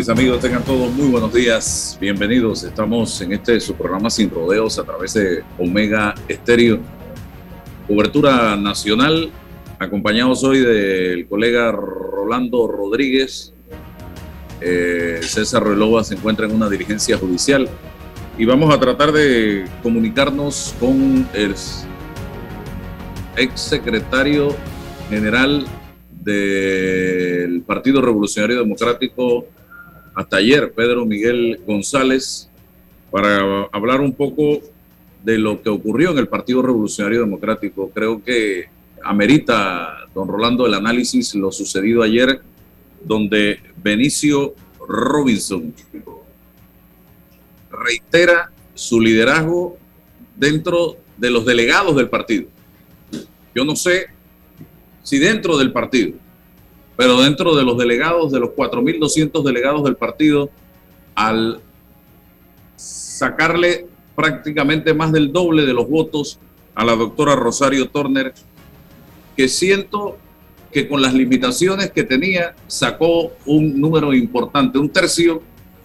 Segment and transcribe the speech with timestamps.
[0.00, 0.40] Mis amigos?
[0.40, 1.98] Tengan todos muy buenos días.
[2.00, 2.64] Bienvenidos.
[2.64, 6.78] Estamos en este su programa Sin Rodeos a través de Omega Estéreo.
[7.86, 9.30] Cobertura nacional,
[9.78, 13.52] acompañados hoy del colega Rolando Rodríguez.
[14.62, 17.68] Eh, César Relova se encuentra en una diligencia judicial
[18.38, 21.54] y vamos a tratar de comunicarnos con el
[23.36, 24.56] ex secretario
[25.10, 25.66] general
[26.10, 29.44] del Partido Revolucionario Democrático,
[30.20, 32.48] hasta ayer, Pedro Miguel González,
[33.10, 34.60] para hablar un poco
[35.24, 37.90] de lo que ocurrió en el Partido Revolucionario Democrático.
[37.90, 38.66] Creo que
[39.02, 42.42] amerita, don Rolando, el análisis lo sucedido ayer,
[43.02, 44.54] donde Benicio
[44.86, 45.72] Robinson
[47.70, 49.78] reitera su liderazgo
[50.36, 52.46] dentro de los delegados del partido.
[53.54, 54.06] Yo no sé
[55.02, 56.12] si dentro del partido,
[57.00, 60.50] pero dentro de los delegados, de los 4.200 delegados del partido,
[61.14, 61.62] al
[62.76, 66.38] sacarle prácticamente más del doble de los votos
[66.74, 68.34] a la doctora Rosario Turner,
[69.34, 70.18] que siento
[70.70, 75.40] que con las limitaciones que tenía sacó un número importante, un tercio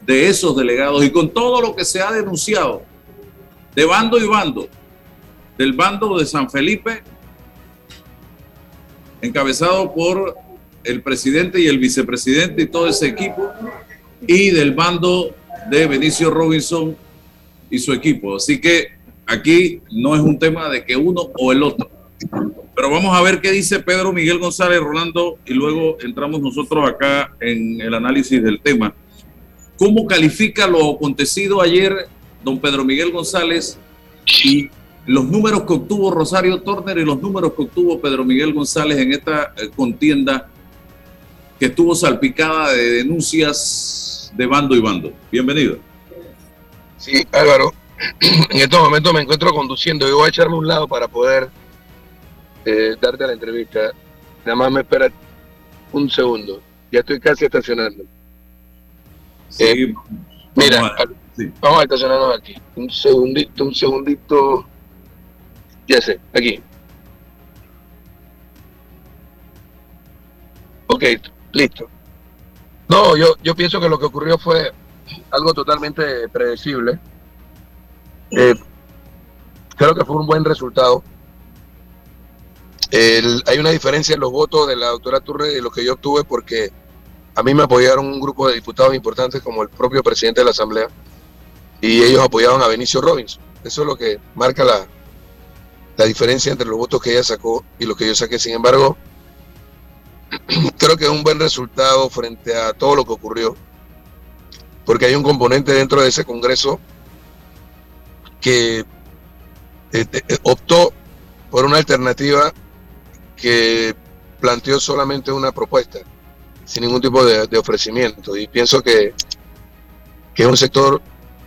[0.05, 1.01] de esos delegados.
[1.05, 2.81] Y con todo lo que se ha denunciado
[3.73, 4.67] de bando y bando,
[5.57, 7.03] del bando de San Felipe,
[9.21, 10.43] encabezado por
[10.85, 13.51] el presidente y el vicepresidente y todo ese equipo,
[14.27, 15.35] y del bando
[15.69, 16.95] de Benicio Robinson
[17.69, 18.35] y su equipo.
[18.35, 18.89] Así que
[19.25, 21.89] aquí no es un tema de que uno o el otro.
[22.75, 27.33] Pero vamos a ver qué dice Pedro Miguel González Rolando y luego entramos nosotros acá
[27.39, 28.93] en el análisis del tema.
[29.77, 32.07] ¿Cómo califica lo acontecido ayer
[32.43, 33.77] don Pedro Miguel González
[34.43, 34.69] y
[35.05, 39.11] los números que obtuvo Rosario Turner y los números que obtuvo Pedro Miguel González en
[39.13, 40.49] esta eh, contienda
[41.59, 45.13] que estuvo salpicada de denuncias de bando y bando.
[45.31, 45.77] Bienvenido.
[46.97, 47.73] Sí, Álvaro,
[48.19, 51.49] en estos momentos me encuentro conduciendo y voy a echarme un lado para poder
[52.65, 53.91] eh, darte la entrevista.
[54.43, 55.09] Nada más me espera
[55.91, 56.61] un segundo.
[56.91, 58.03] Ya estoy casi estacionando.
[59.49, 59.93] Sí, Eh,
[60.55, 60.93] Mira,
[61.37, 61.51] sí.
[61.61, 62.55] vamos a estacionarnos aquí.
[62.75, 64.65] Un segundito, un segundito.
[65.87, 66.61] Ya sé, aquí.
[70.87, 71.03] Ok,
[71.55, 71.87] listo.
[72.87, 74.71] No, yo, yo pienso que lo que ocurrió fue
[75.31, 76.99] algo totalmente predecible.
[78.31, 78.53] Eh,
[79.75, 81.01] creo que fue un buen resultado.
[82.91, 85.93] El- hay una diferencia en los votos de la doctora Turre de lo que yo
[85.93, 86.71] obtuve porque
[87.35, 90.51] a mí me apoyaron un grupo de diputados importantes como el propio presidente de la
[90.51, 90.87] Asamblea
[91.81, 93.41] y ellos apoyaban a Benicio Robinson.
[93.63, 94.85] Eso es lo que marca la,
[95.97, 98.37] la diferencia entre los votos que ella sacó y los que yo saqué.
[98.39, 98.95] Sin embargo,
[100.77, 103.55] creo que es un buen resultado frente a todo lo que ocurrió,
[104.85, 106.79] porque hay un componente dentro de ese Congreso
[108.41, 108.85] que eh,
[109.91, 110.93] eh, optó
[111.49, 112.53] por una alternativa
[113.35, 113.95] que
[114.39, 115.99] planteó solamente una propuesta,
[116.65, 118.35] sin ningún tipo de, de ofrecimiento.
[118.35, 119.13] Y pienso que,
[120.33, 121.01] que es un sector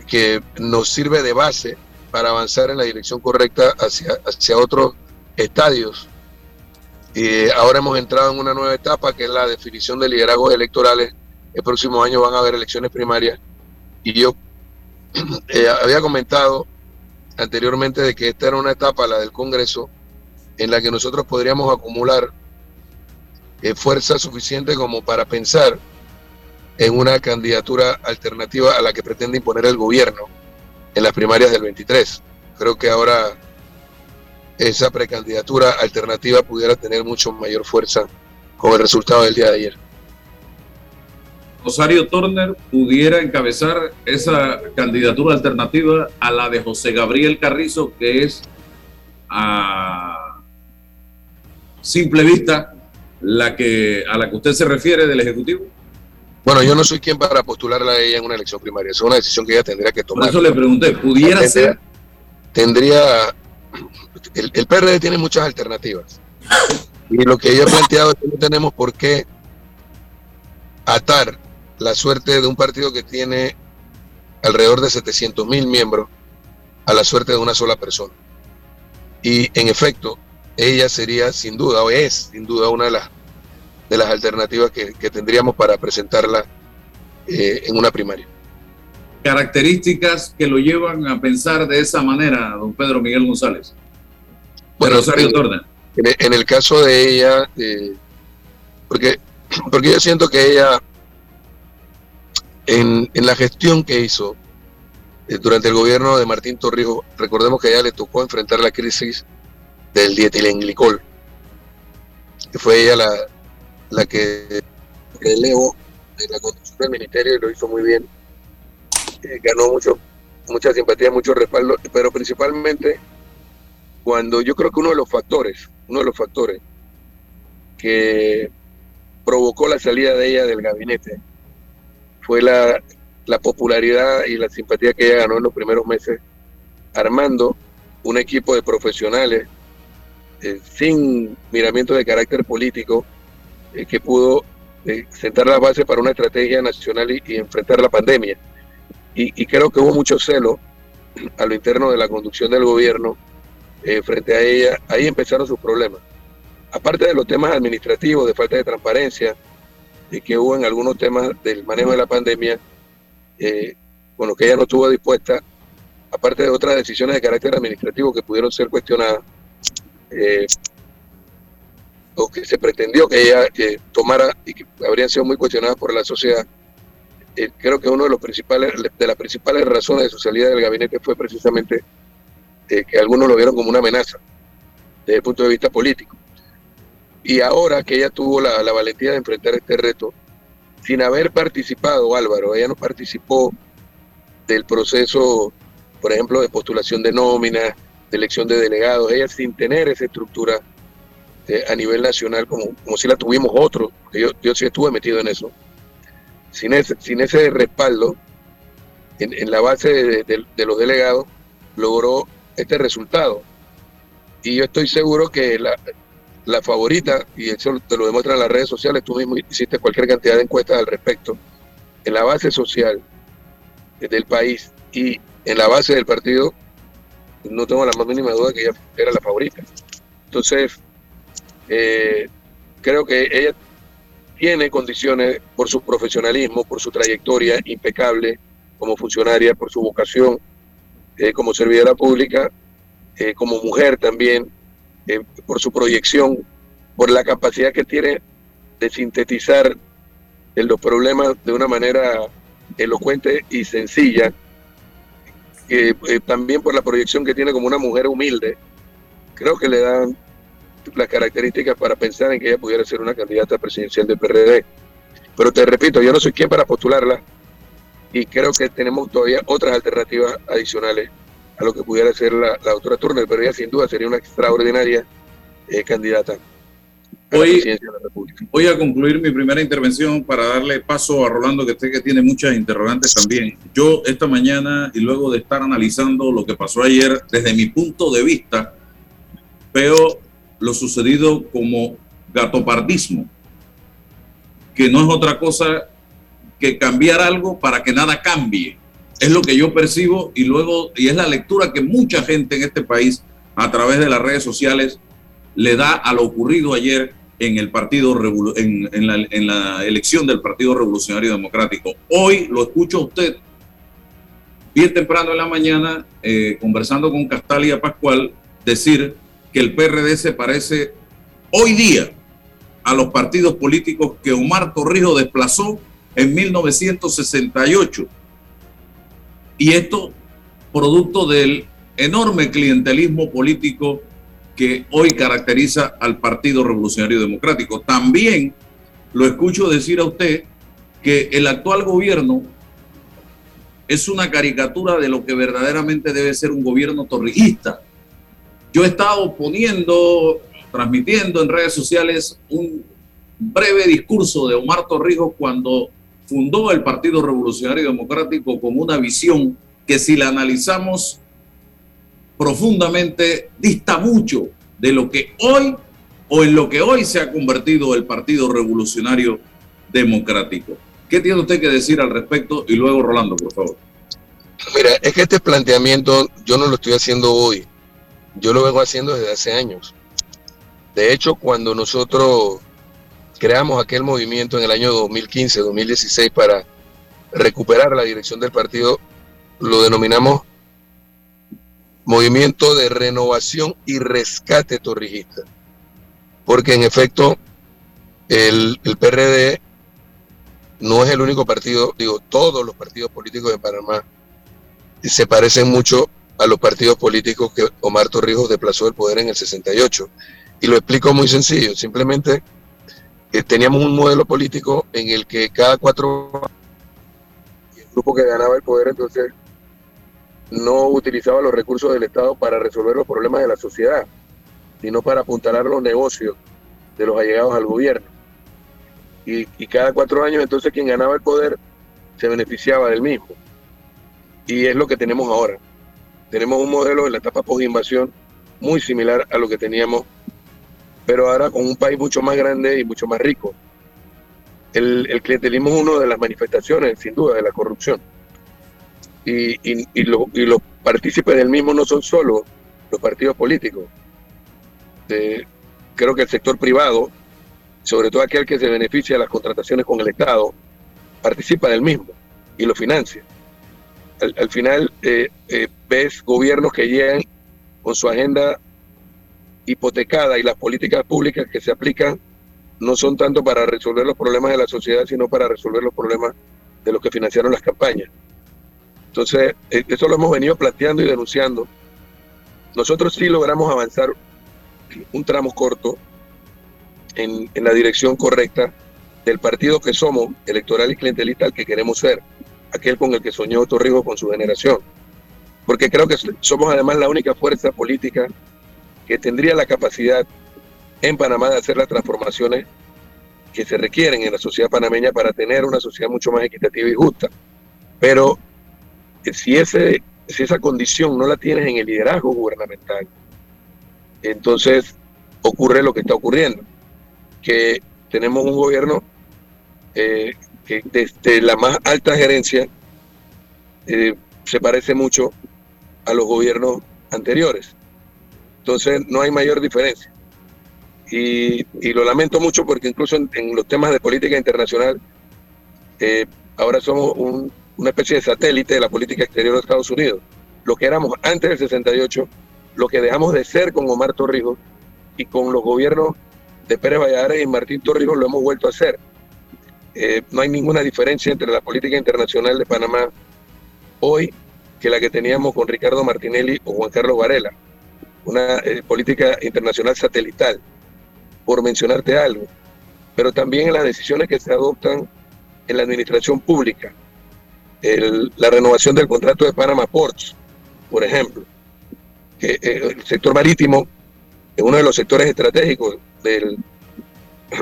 [0.07, 1.77] que nos sirve de base
[2.11, 4.95] para avanzar en la dirección correcta hacia, hacia otros
[5.37, 6.09] estadios
[7.19, 11.13] y ahora hemos entrado en una nueva etapa que es la definición de liderazgos electorales.
[11.53, 13.41] El próximo año van a haber elecciones primarias.
[14.05, 14.37] Y yo
[15.49, 16.65] eh, había comentado
[17.37, 19.91] anteriormente de que esta era una etapa, la del Congreso,
[20.59, 22.33] en la que nosotros podríamos acumular
[23.63, 25.77] eh, fuerza suficiente como para pensar
[26.79, 30.27] en una candidatura alternativa a la que pretende imponer el gobierno
[30.95, 32.23] en las primarias del 23.
[32.57, 33.37] Creo que ahora
[34.59, 38.07] esa precandidatura alternativa pudiera tener mucho mayor fuerza
[38.57, 39.77] con el resultado del día de ayer.
[41.65, 48.43] Rosario Turner pudiera encabezar esa candidatura alternativa a la de José Gabriel Carrizo, que es
[49.29, 50.41] a
[51.81, 52.75] simple vista
[53.21, 55.67] la que a la que usted se refiere del Ejecutivo?
[56.45, 58.93] Bueno, yo no soy quien para postularla a ella en una elección primaria.
[58.93, 60.31] Es una decisión que ella tendría que tomar.
[60.31, 61.79] Por eso le pregunté, ¿pudiera ser?
[62.53, 63.35] Tendría.
[64.35, 66.21] El, el PRD tiene muchas alternativas.
[67.11, 69.27] Y lo que yo he planteado es que no tenemos por qué
[70.85, 71.39] atar
[71.79, 73.57] la suerte de un partido que tiene
[74.43, 76.09] alrededor de 700 mil miembros
[76.87, 78.15] a la suerte de una sola persona.
[79.23, 80.19] Y en efecto,
[80.57, 83.11] ella sería sin duda, o es sin duda, una de las,
[83.89, 86.47] de las alternativas que, tendríamos para presentarla
[87.27, 88.27] eh, en una primaria.
[89.23, 93.75] Características que lo llevan a pensar de esa manera, don Pedro Miguel González.
[94.79, 95.67] Bueno, Rosario Torda.
[95.97, 97.95] En, el caso de ella, eh,
[98.87, 99.19] porque,
[99.71, 100.81] porque yo siento que ella,
[102.67, 104.37] en, en la gestión que hizo
[105.29, 108.71] eh, durante el gobierno de Martín Torrijos, recordemos que a ella le tocó enfrentar la
[108.71, 109.25] crisis
[109.93, 111.01] del dietilenglicol,
[112.53, 113.11] que fue ella la,
[113.91, 114.63] la que
[115.21, 115.75] elevó
[116.19, 118.07] en la conducción del ministerio y lo hizo muy bien.
[119.23, 119.99] Eh, ganó mucho,
[120.49, 122.99] mucha simpatía, mucho respaldo, pero principalmente
[124.05, 126.61] cuando yo creo que uno de los factores, uno de los factores
[127.77, 128.51] que
[129.25, 131.21] provocó la salida de ella del gabinete
[132.23, 132.83] fue la,
[133.27, 136.21] la popularidad y la simpatía que ella ganó en los primeros meses
[136.95, 137.57] armando
[138.03, 139.47] un equipo de profesionales
[140.41, 143.05] eh, sin miramientos de carácter político
[143.75, 144.45] eh, que pudo
[145.11, 148.39] sentar la base para una estrategia nacional y, enfrentar la pandemia.
[149.15, 150.61] Y, creo que hubo mucho celo
[151.39, 153.17] a lo interno de la conducción del gobierno
[153.83, 156.01] eh, frente a ella, ahí empezaron sus problemas.
[156.71, 159.35] Aparte de los temas administrativos, de falta de transparencia,
[160.11, 162.59] y que hubo en algunos temas del manejo de la pandemia,
[163.39, 163.75] eh,
[164.17, 165.43] bueno, que ella no estuvo dispuesta,
[166.11, 169.21] aparte de otras decisiones de carácter administrativo que pudieron ser cuestionadas,
[170.11, 170.47] eh,
[172.15, 173.47] o que se pretendió que ella
[173.93, 176.45] tomara y que habrían sido muy cuestionadas por la sociedad.
[177.59, 180.99] Creo que uno de los principales, de las principales razones de su salida del gabinete
[181.01, 181.85] fue precisamente
[182.69, 184.19] este, que algunos lo vieron como una amenaza
[185.07, 186.17] desde el punto de vista político.
[187.25, 190.13] Y ahora que ella tuvo la, valentía de enfrentar este reto,
[190.83, 193.53] sin haber participado, Álvaro, ella no participó
[194.47, 195.53] del proceso,
[196.01, 197.75] por ejemplo, de postulación de nóminas,
[198.11, 200.61] de elección de delegados, ella sin tener esa estructura
[201.49, 205.19] eh, a nivel nacional como, como si la tuvimos otros, yo, yo sí estuve metido
[205.19, 205.51] en eso,
[206.59, 208.17] sin ese, sin ese respaldo
[209.21, 211.27] en, la base de los delegados,
[211.77, 212.27] logró
[212.57, 213.43] este resultado.
[214.43, 215.77] Y yo estoy seguro que la,
[216.45, 220.37] la favorita, y eso te lo demuestran las redes sociales, tú mismo hiciste cualquier cantidad
[220.37, 221.37] de encuestas al respecto,
[222.05, 223.01] en la base social
[224.01, 226.53] del país y en la base del partido,
[227.45, 229.63] no tengo la más mínima duda que ella era la favorita.
[230.25, 230.79] Entonces,
[231.69, 232.29] eh,
[232.83, 233.55] creo que ella
[234.39, 238.39] tiene condiciones por su profesionalismo, por su trayectoria impecable
[238.79, 240.39] como funcionaria, por su vocación
[241.17, 242.51] eh, como servidora pública,
[243.17, 244.49] eh, como mujer también,
[245.09, 246.39] eh, por su proyección,
[246.97, 248.23] por la capacidad que tiene
[248.79, 249.77] de sintetizar
[250.55, 252.21] los problemas de una manera
[252.77, 254.33] elocuente y sencilla,
[256.27, 258.57] también por la proyección que tiene como una mujer humilde,
[259.35, 260.17] creo que le dan
[260.95, 264.65] las características para pensar en que ella pudiera ser una candidata presidencial del PRD.
[265.37, 267.23] Pero te repito, yo no soy quien para postularla,
[268.13, 271.11] y creo que tenemos todavía otras alternativas adicionales
[271.59, 275.05] a lo que pudiera ser la, doctora Turner, pero ella sin duda sería una extraordinaria
[275.69, 276.39] eh, candidata.
[277.31, 277.79] Hoy,
[278.51, 282.23] voy a concluir mi primera intervención para darle paso a Rolando, que sé que tiene
[282.23, 283.59] muchas interrogantes también.
[283.75, 288.11] Yo esta mañana y luego de estar analizando lo que pasó ayer, desde mi punto
[288.11, 288.75] de vista,
[289.75, 290.21] veo
[290.61, 291.97] lo sucedido como
[292.33, 293.27] gatopardismo,
[294.75, 295.89] que no es otra cosa
[296.59, 298.77] que cambiar algo para que nada cambie.
[299.21, 302.63] Es lo que yo percibo y luego, y es la lectura que mucha gente en
[302.63, 303.23] este país
[303.57, 305.01] a través de las redes sociales
[305.57, 308.17] le da a lo ocurrido ayer en el partido
[308.57, 311.93] en, la elección del Partido Revolucionario Democrático.
[312.09, 313.37] Hoy lo escucho a usted
[314.75, 318.33] bien temprano en la mañana eh, conversando con Castalia Pascual
[318.65, 319.17] decir
[319.53, 320.93] que el PRD se parece
[321.51, 322.11] hoy día
[322.85, 325.79] a los partidos políticos que Omar Torrijos desplazó
[326.15, 328.07] en 1968.
[329.59, 330.13] Y esto
[330.73, 334.03] producto del enorme clientelismo político
[334.57, 337.81] que hoy caracteriza al Partido Revolucionario Democrático.
[337.81, 338.55] También
[339.13, 340.45] lo escucho decir a usted
[341.03, 342.43] que el actual gobierno
[343.87, 347.81] es una caricatura de lo que verdaderamente debe ser un gobierno torrijista.
[348.73, 352.85] Yo he estado poniendo, transmitiendo en redes sociales un
[353.39, 355.89] breve discurso de Omar Torrijos cuando
[356.27, 359.57] fundó el Partido Revolucionario Democrático con una visión
[359.87, 361.19] que si la analizamos
[362.37, 364.49] profundamente dista mucho
[364.79, 365.75] de lo que hoy
[366.29, 369.41] o en lo que hoy se ha convertido el Partido Revolucionario
[369.91, 370.77] Democrático.
[371.09, 372.67] ¿Qué tiene usted que decir al respecto?
[372.69, 373.77] Y luego Rolando, por favor.
[374.75, 377.65] Mira, es que este planteamiento yo no lo estoy haciendo hoy,
[378.41, 379.95] yo lo vengo haciendo desde hace años.
[380.95, 382.61] De hecho, cuando nosotros
[383.39, 386.65] creamos aquel movimiento en el año 2015, 2016 para
[387.33, 388.99] recuperar la dirección del partido,
[389.61, 390.43] lo denominamos
[392.05, 395.43] Movimiento de Renovación y Rescate Torrijista.
[396.47, 397.37] Porque en efecto,
[398.31, 399.61] el, el PRD
[400.81, 404.03] no es el único partido, digo, todos los partidos políticos de Panamá
[405.03, 409.37] se parecen mucho a los partidos políticos que Omar Torrijos desplazó del poder en el
[409.37, 410.09] 68.
[410.61, 412.43] Y lo explico muy sencillo, simplemente
[413.31, 416.31] que teníamos un modelo político en el que cada cuatro
[417.77, 419.33] el grupo que ganaba el poder entonces
[420.51, 424.07] no utilizaba los recursos del Estado para resolver los problemas de la sociedad,
[424.81, 426.37] sino para apuntalar los negocios
[426.97, 428.07] de los allegados al gobierno.
[429.27, 431.59] Y cada cuatro años entonces quien ganaba el poder
[432.17, 433.29] se beneficiaba del mismo.
[434.47, 435.59] Y es lo que tenemos ahora.
[436.31, 438.13] Tenemos un modelo en la etapa post-invasión
[438.61, 440.05] muy similar a lo que teníamos
[441.09, 443.55] pero ahora con un país mucho más grande y mucho más rico.
[444.75, 447.99] El, clientelismo es una de las manifestaciones, sin duda, de la corrupción.
[449.25, 452.45] Y, y, los partícipes del mismo no son solo
[452.91, 453.87] los partidos políticos.
[455.07, 457.11] creo que el sector privado,
[457.83, 460.53] sobre todo aquel que se beneficia de las contrataciones con el Estado,
[461.23, 462.09] participa del mismo
[462.59, 463.23] y lo financia.
[464.21, 467.23] Al, final eh, eh, ves gobiernos que llegan
[467.83, 468.59] con su agenda
[469.65, 472.19] hipotecada y las políticas públicas que se aplican
[472.81, 476.35] no son tanto para resolver los problemas de la sociedad, sino para resolver los problemas
[476.85, 478.09] de los que financiaron las campañas.
[479.09, 481.67] Entonces, eh, eso lo hemos venido planteando y denunciando.
[482.77, 484.11] Nosotros sí logramos avanzar
[485.13, 485.99] un tramo corto
[487.15, 488.73] en, la dirección correcta
[489.25, 492.23] del partido que somos, electoral y clientelista, al que queremos ser,
[492.73, 494.79] aquel con el que soñó Torrijos con su generación.
[495.67, 498.27] Porque creo que somos además la única fuerza política
[499.07, 500.27] que tendría la capacidad
[501.03, 502.67] en Panamá de hacer las transformaciones
[503.53, 506.95] que se requieren en la sociedad panameña para tener una sociedad mucho más equitativa y
[506.95, 507.29] justa.
[507.99, 508.39] Pero
[509.25, 513.07] eh, si, ese, si esa condición no la tienes en el liderazgo gubernamental,
[514.23, 514.95] entonces
[515.43, 516.63] ocurre lo que está ocurriendo,
[517.43, 519.03] que tenemos un gobierno
[519.95, 520.35] eh,
[520.69, 522.69] que desde la más alta gerencia
[523.87, 525.33] eh, se parece mucho
[526.05, 527.75] a los gobiernos anteriores.
[528.59, 530.13] Entonces no hay mayor diferencia.
[531.11, 535.01] Y, lo lamento mucho porque incluso en, los temas de política internacional,
[536.01, 536.27] eh,
[536.59, 537.15] ahora somos
[537.79, 540.21] una especie de satélite de la política exterior de Estados Unidos.
[540.65, 542.29] Lo que éramos antes del 68,
[542.77, 544.59] lo que dejamos de ser con Omar Torrijos
[545.17, 546.15] y con los gobiernos
[546.69, 548.99] de Pérez Valladares y Martín Torrijos lo hemos vuelto a hacer.
[549.95, 553.11] Eh, no hay ninguna diferencia entre la política internacional de Panamá
[554.01, 554.33] hoy
[554.81, 557.51] que la que teníamos con Ricardo Martinelli o Juan Carlos Varela
[558.25, 560.61] una eh, política internacional satelital,
[561.47, 562.47] por mencionarte algo,
[563.17, 565.09] pero también en las decisiones que se adoptan
[565.67, 566.93] en la administración pública,
[567.81, 570.35] la renovación del contrato de Panama Ports,
[570.91, 571.45] por ejemplo,
[572.41, 573.87] eh, el sector marítimo
[574.57, 576.57] es uno de los sectores estratégicos del,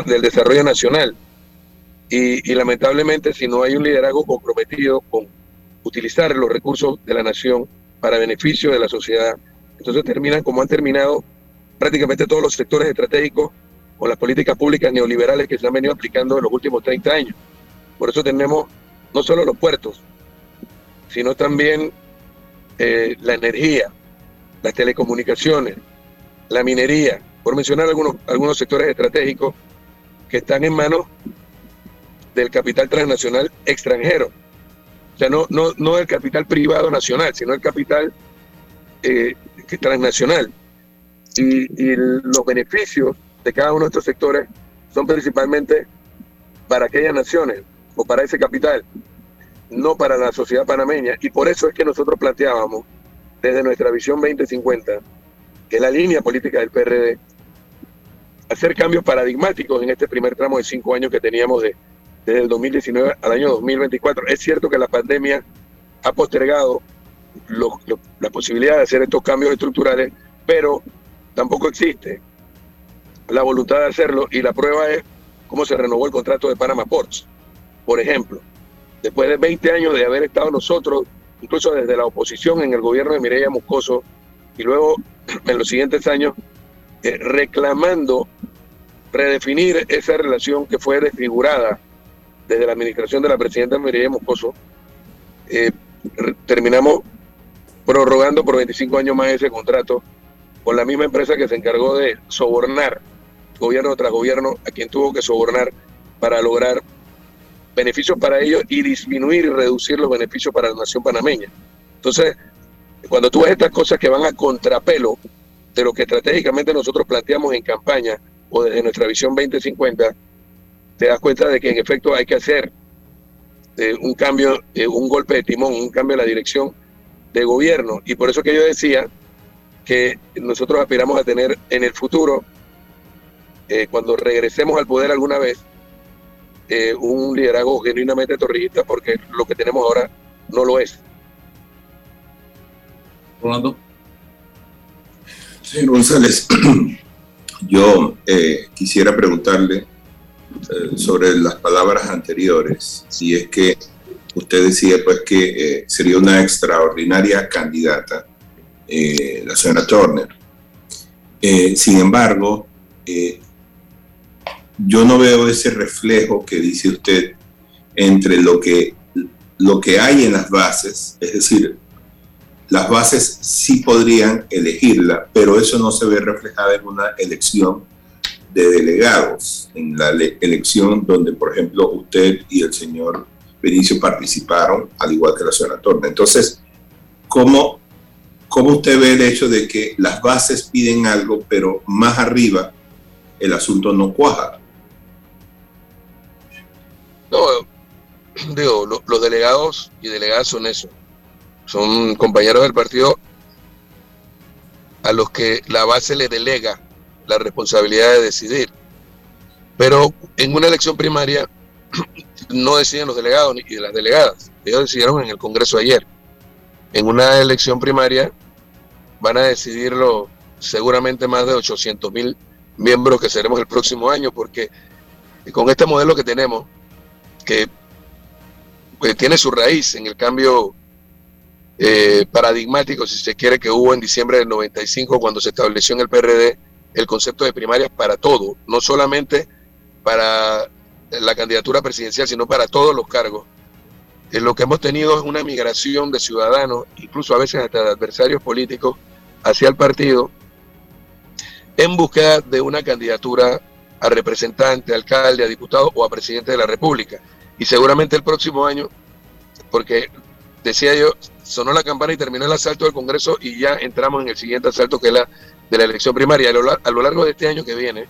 [0.07, 1.15] del desarrollo nacional.
[2.09, 5.27] Y, lamentablemente, si no hay un liderazgo comprometido con
[5.83, 7.67] utilizar los recursos de la nación
[8.01, 9.37] para beneficio de la sociedad,
[9.79, 11.25] entonces terminan como han terminado
[11.79, 13.51] prácticamente todos los sectores estratégicos
[13.99, 17.35] con las políticas públicas neoliberales que se han venido aplicando en los últimos 30 años.
[17.99, 18.67] Por eso tenemos
[19.13, 20.01] no solo los puertos,
[21.09, 21.91] sino también
[22.79, 23.91] eh, la energía,
[24.63, 25.77] las telecomunicaciones,
[26.49, 29.55] la minería, por mencionar algunos, algunos sectores estratégicos
[30.29, 31.07] que están en manos
[32.37, 34.31] del capital transnacional extranjero.
[35.15, 38.13] O sea, no, no, no el capital privado nacional, sino el capital
[39.03, 39.35] eh,
[39.81, 40.53] transnacional.
[41.37, 41.67] Y,
[41.97, 44.49] los beneficios de cada uno de estos sectores
[44.93, 45.87] son principalmente
[46.69, 47.63] para aquellas naciones
[47.95, 48.85] o para ese capital,
[49.71, 51.17] no para la sociedad panameña.
[51.21, 52.85] Y por eso es que nosotros planteábamos
[53.41, 55.01] desde nuestra visión 2050,
[55.69, 57.19] que es la línea política del PRD,
[58.51, 61.75] hacer cambios paradigmáticos en este primer tramo de cinco años que teníamos de,
[62.27, 64.27] desde el 2019 al año 2024.
[64.27, 65.43] Es cierto que la pandemia
[66.03, 66.83] ha postergado
[68.21, 70.13] la posibilidad de hacer estos cambios estructurales,
[70.45, 70.83] pero
[71.35, 72.21] tampoco existe
[73.29, 75.03] la voluntad de hacerlo y la prueba es
[75.47, 77.27] cómo se renovó el contrato de Panama Ports.
[77.85, 78.41] Por ejemplo,
[79.03, 81.03] después de 20 años de haber estado nosotros,
[81.41, 84.03] incluso desde la oposición en el gobierno de Mireya Moscoso,
[84.59, 84.97] y luego
[85.47, 86.35] en los siguientes años
[87.03, 88.27] eh, reclamando
[89.13, 91.79] redefinir esa relación que fue desfigurada
[92.49, 94.55] desde la administración de la presidenta Mireya Moscoso,
[95.49, 95.71] eh,
[96.47, 97.01] terminamos
[97.85, 100.03] prorrogando por 25 años más ese contrato
[100.65, 103.01] con la misma empresa que se encargó de sobornar
[103.59, 105.73] gobierno tras gobierno a quien tuvo que sobornar
[106.19, 106.83] para lograr
[107.75, 111.49] beneficios para ellos y disminuir y reducir los beneficios para la nación panameña.
[111.97, 112.37] Entonces,
[113.09, 115.19] cuando tú ves estas cosas que van a contrapelo
[115.75, 118.19] de lo que estratégicamente nosotros planteamos en campaña
[118.51, 120.15] o desde nuestra visión 2050,
[120.99, 122.73] te das cuenta de que en efecto hay que hacer
[123.77, 126.73] eh, un cambio, eh, un golpe de timón, un cambio de la dirección
[127.33, 128.01] de gobierno.
[128.05, 129.09] Y por eso que yo decía
[129.85, 132.45] que nosotros aspiramos a tener en el futuro
[133.69, 135.59] eh, cuando regresemos al poder alguna vez,
[136.69, 140.11] eh, un liderazgo genuinamente torrijista, porque lo que tenemos ahora
[140.49, 140.99] no lo es.
[143.43, 143.77] Rolando.
[145.63, 146.47] Señor González,
[147.69, 149.87] yo eh, quisiera preguntarle
[150.97, 153.77] sobre las palabras anteriores, si es que
[154.35, 158.27] usted decía pues que sería una extraordinaria candidata
[158.89, 160.29] la señora Turner.
[161.75, 162.67] sin embargo,
[164.79, 167.33] yo no veo ese reflejo que dice usted
[167.95, 168.95] entre lo que,
[169.59, 171.79] lo que hay en las bases, es decir,
[172.69, 177.85] las bases sí podrían elegirla, pero eso no se ve reflejado en una elección
[178.57, 180.09] de delegados, en la
[180.41, 183.27] elección donde, por ejemplo, usted y el señor
[183.61, 186.09] Benicio participaron, al igual que la señora Torna.
[186.09, 186.63] Entonces,
[187.29, 187.79] ¿cómo,
[188.49, 192.73] ¿cómo usted ve el hecho de que las bases piden algo, pero más arriba
[193.39, 194.59] el asunto no cuaja?
[197.31, 197.47] No,
[198.57, 200.89] digo, los delegados y delegadas son eso.
[201.67, 203.19] Son compañeros del partido
[205.03, 206.81] a los que la base le delega
[207.27, 208.71] la responsabilidad de decidir.
[209.77, 211.49] Pero en una elección primaria
[212.51, 214.51] no deciden los delegados ni las delegadas.
[214.65, 216.07] Ellos decidieron en el Congreso ayer.
[216.93, 218.33] En una elección primaria
[219.21, 222.37] van a decidirlo seguramente más de 800 mil
[222.77, 224.71] miembros que seremos el próximo año, porque
[225.53, 226.67] con este modelo que tenemos,
[227.45, 227.69] que
[228.99, 230.75] pues, tiene su raíz en el cambio
[231.79, 236.01] eh, paradigmático, si se quiere, que hubo en diciembre del 95 cuando se estableció en
[236.01, 236.59] el PRD
[236.97, 239.47] el concepto de primarias para todo, no solamente
[240.03, 240.67] para
[241.11, 243.45] la candidatura presidencial, sino para todos los cargos.
[244.33, 247.91] En lo que hemos tenido es una migración de ciudadanos, incluso a veces hasta de
[247.91, 248.97] adversarios políticos,
[249.45, 250.31] hacia el partido,
[251.77, 253.61] en búsqueda de una candidatura
[254.01, 257.21] a representante, alcalde, a diputado o a presidente de la República
[257.59, 258.89] y seguramente el próximo año,
[259.71, 260.09] porque
[260.65, 264.29] decía yo, sonó la campana y terminó el asalto del Congreso y ya entramos en
[264.31, 265.29] el siguiente asalto que es la
[265.71, 266.51] de la elección primaria.
[266.51, 268.07] A lo, largo de este año que viene,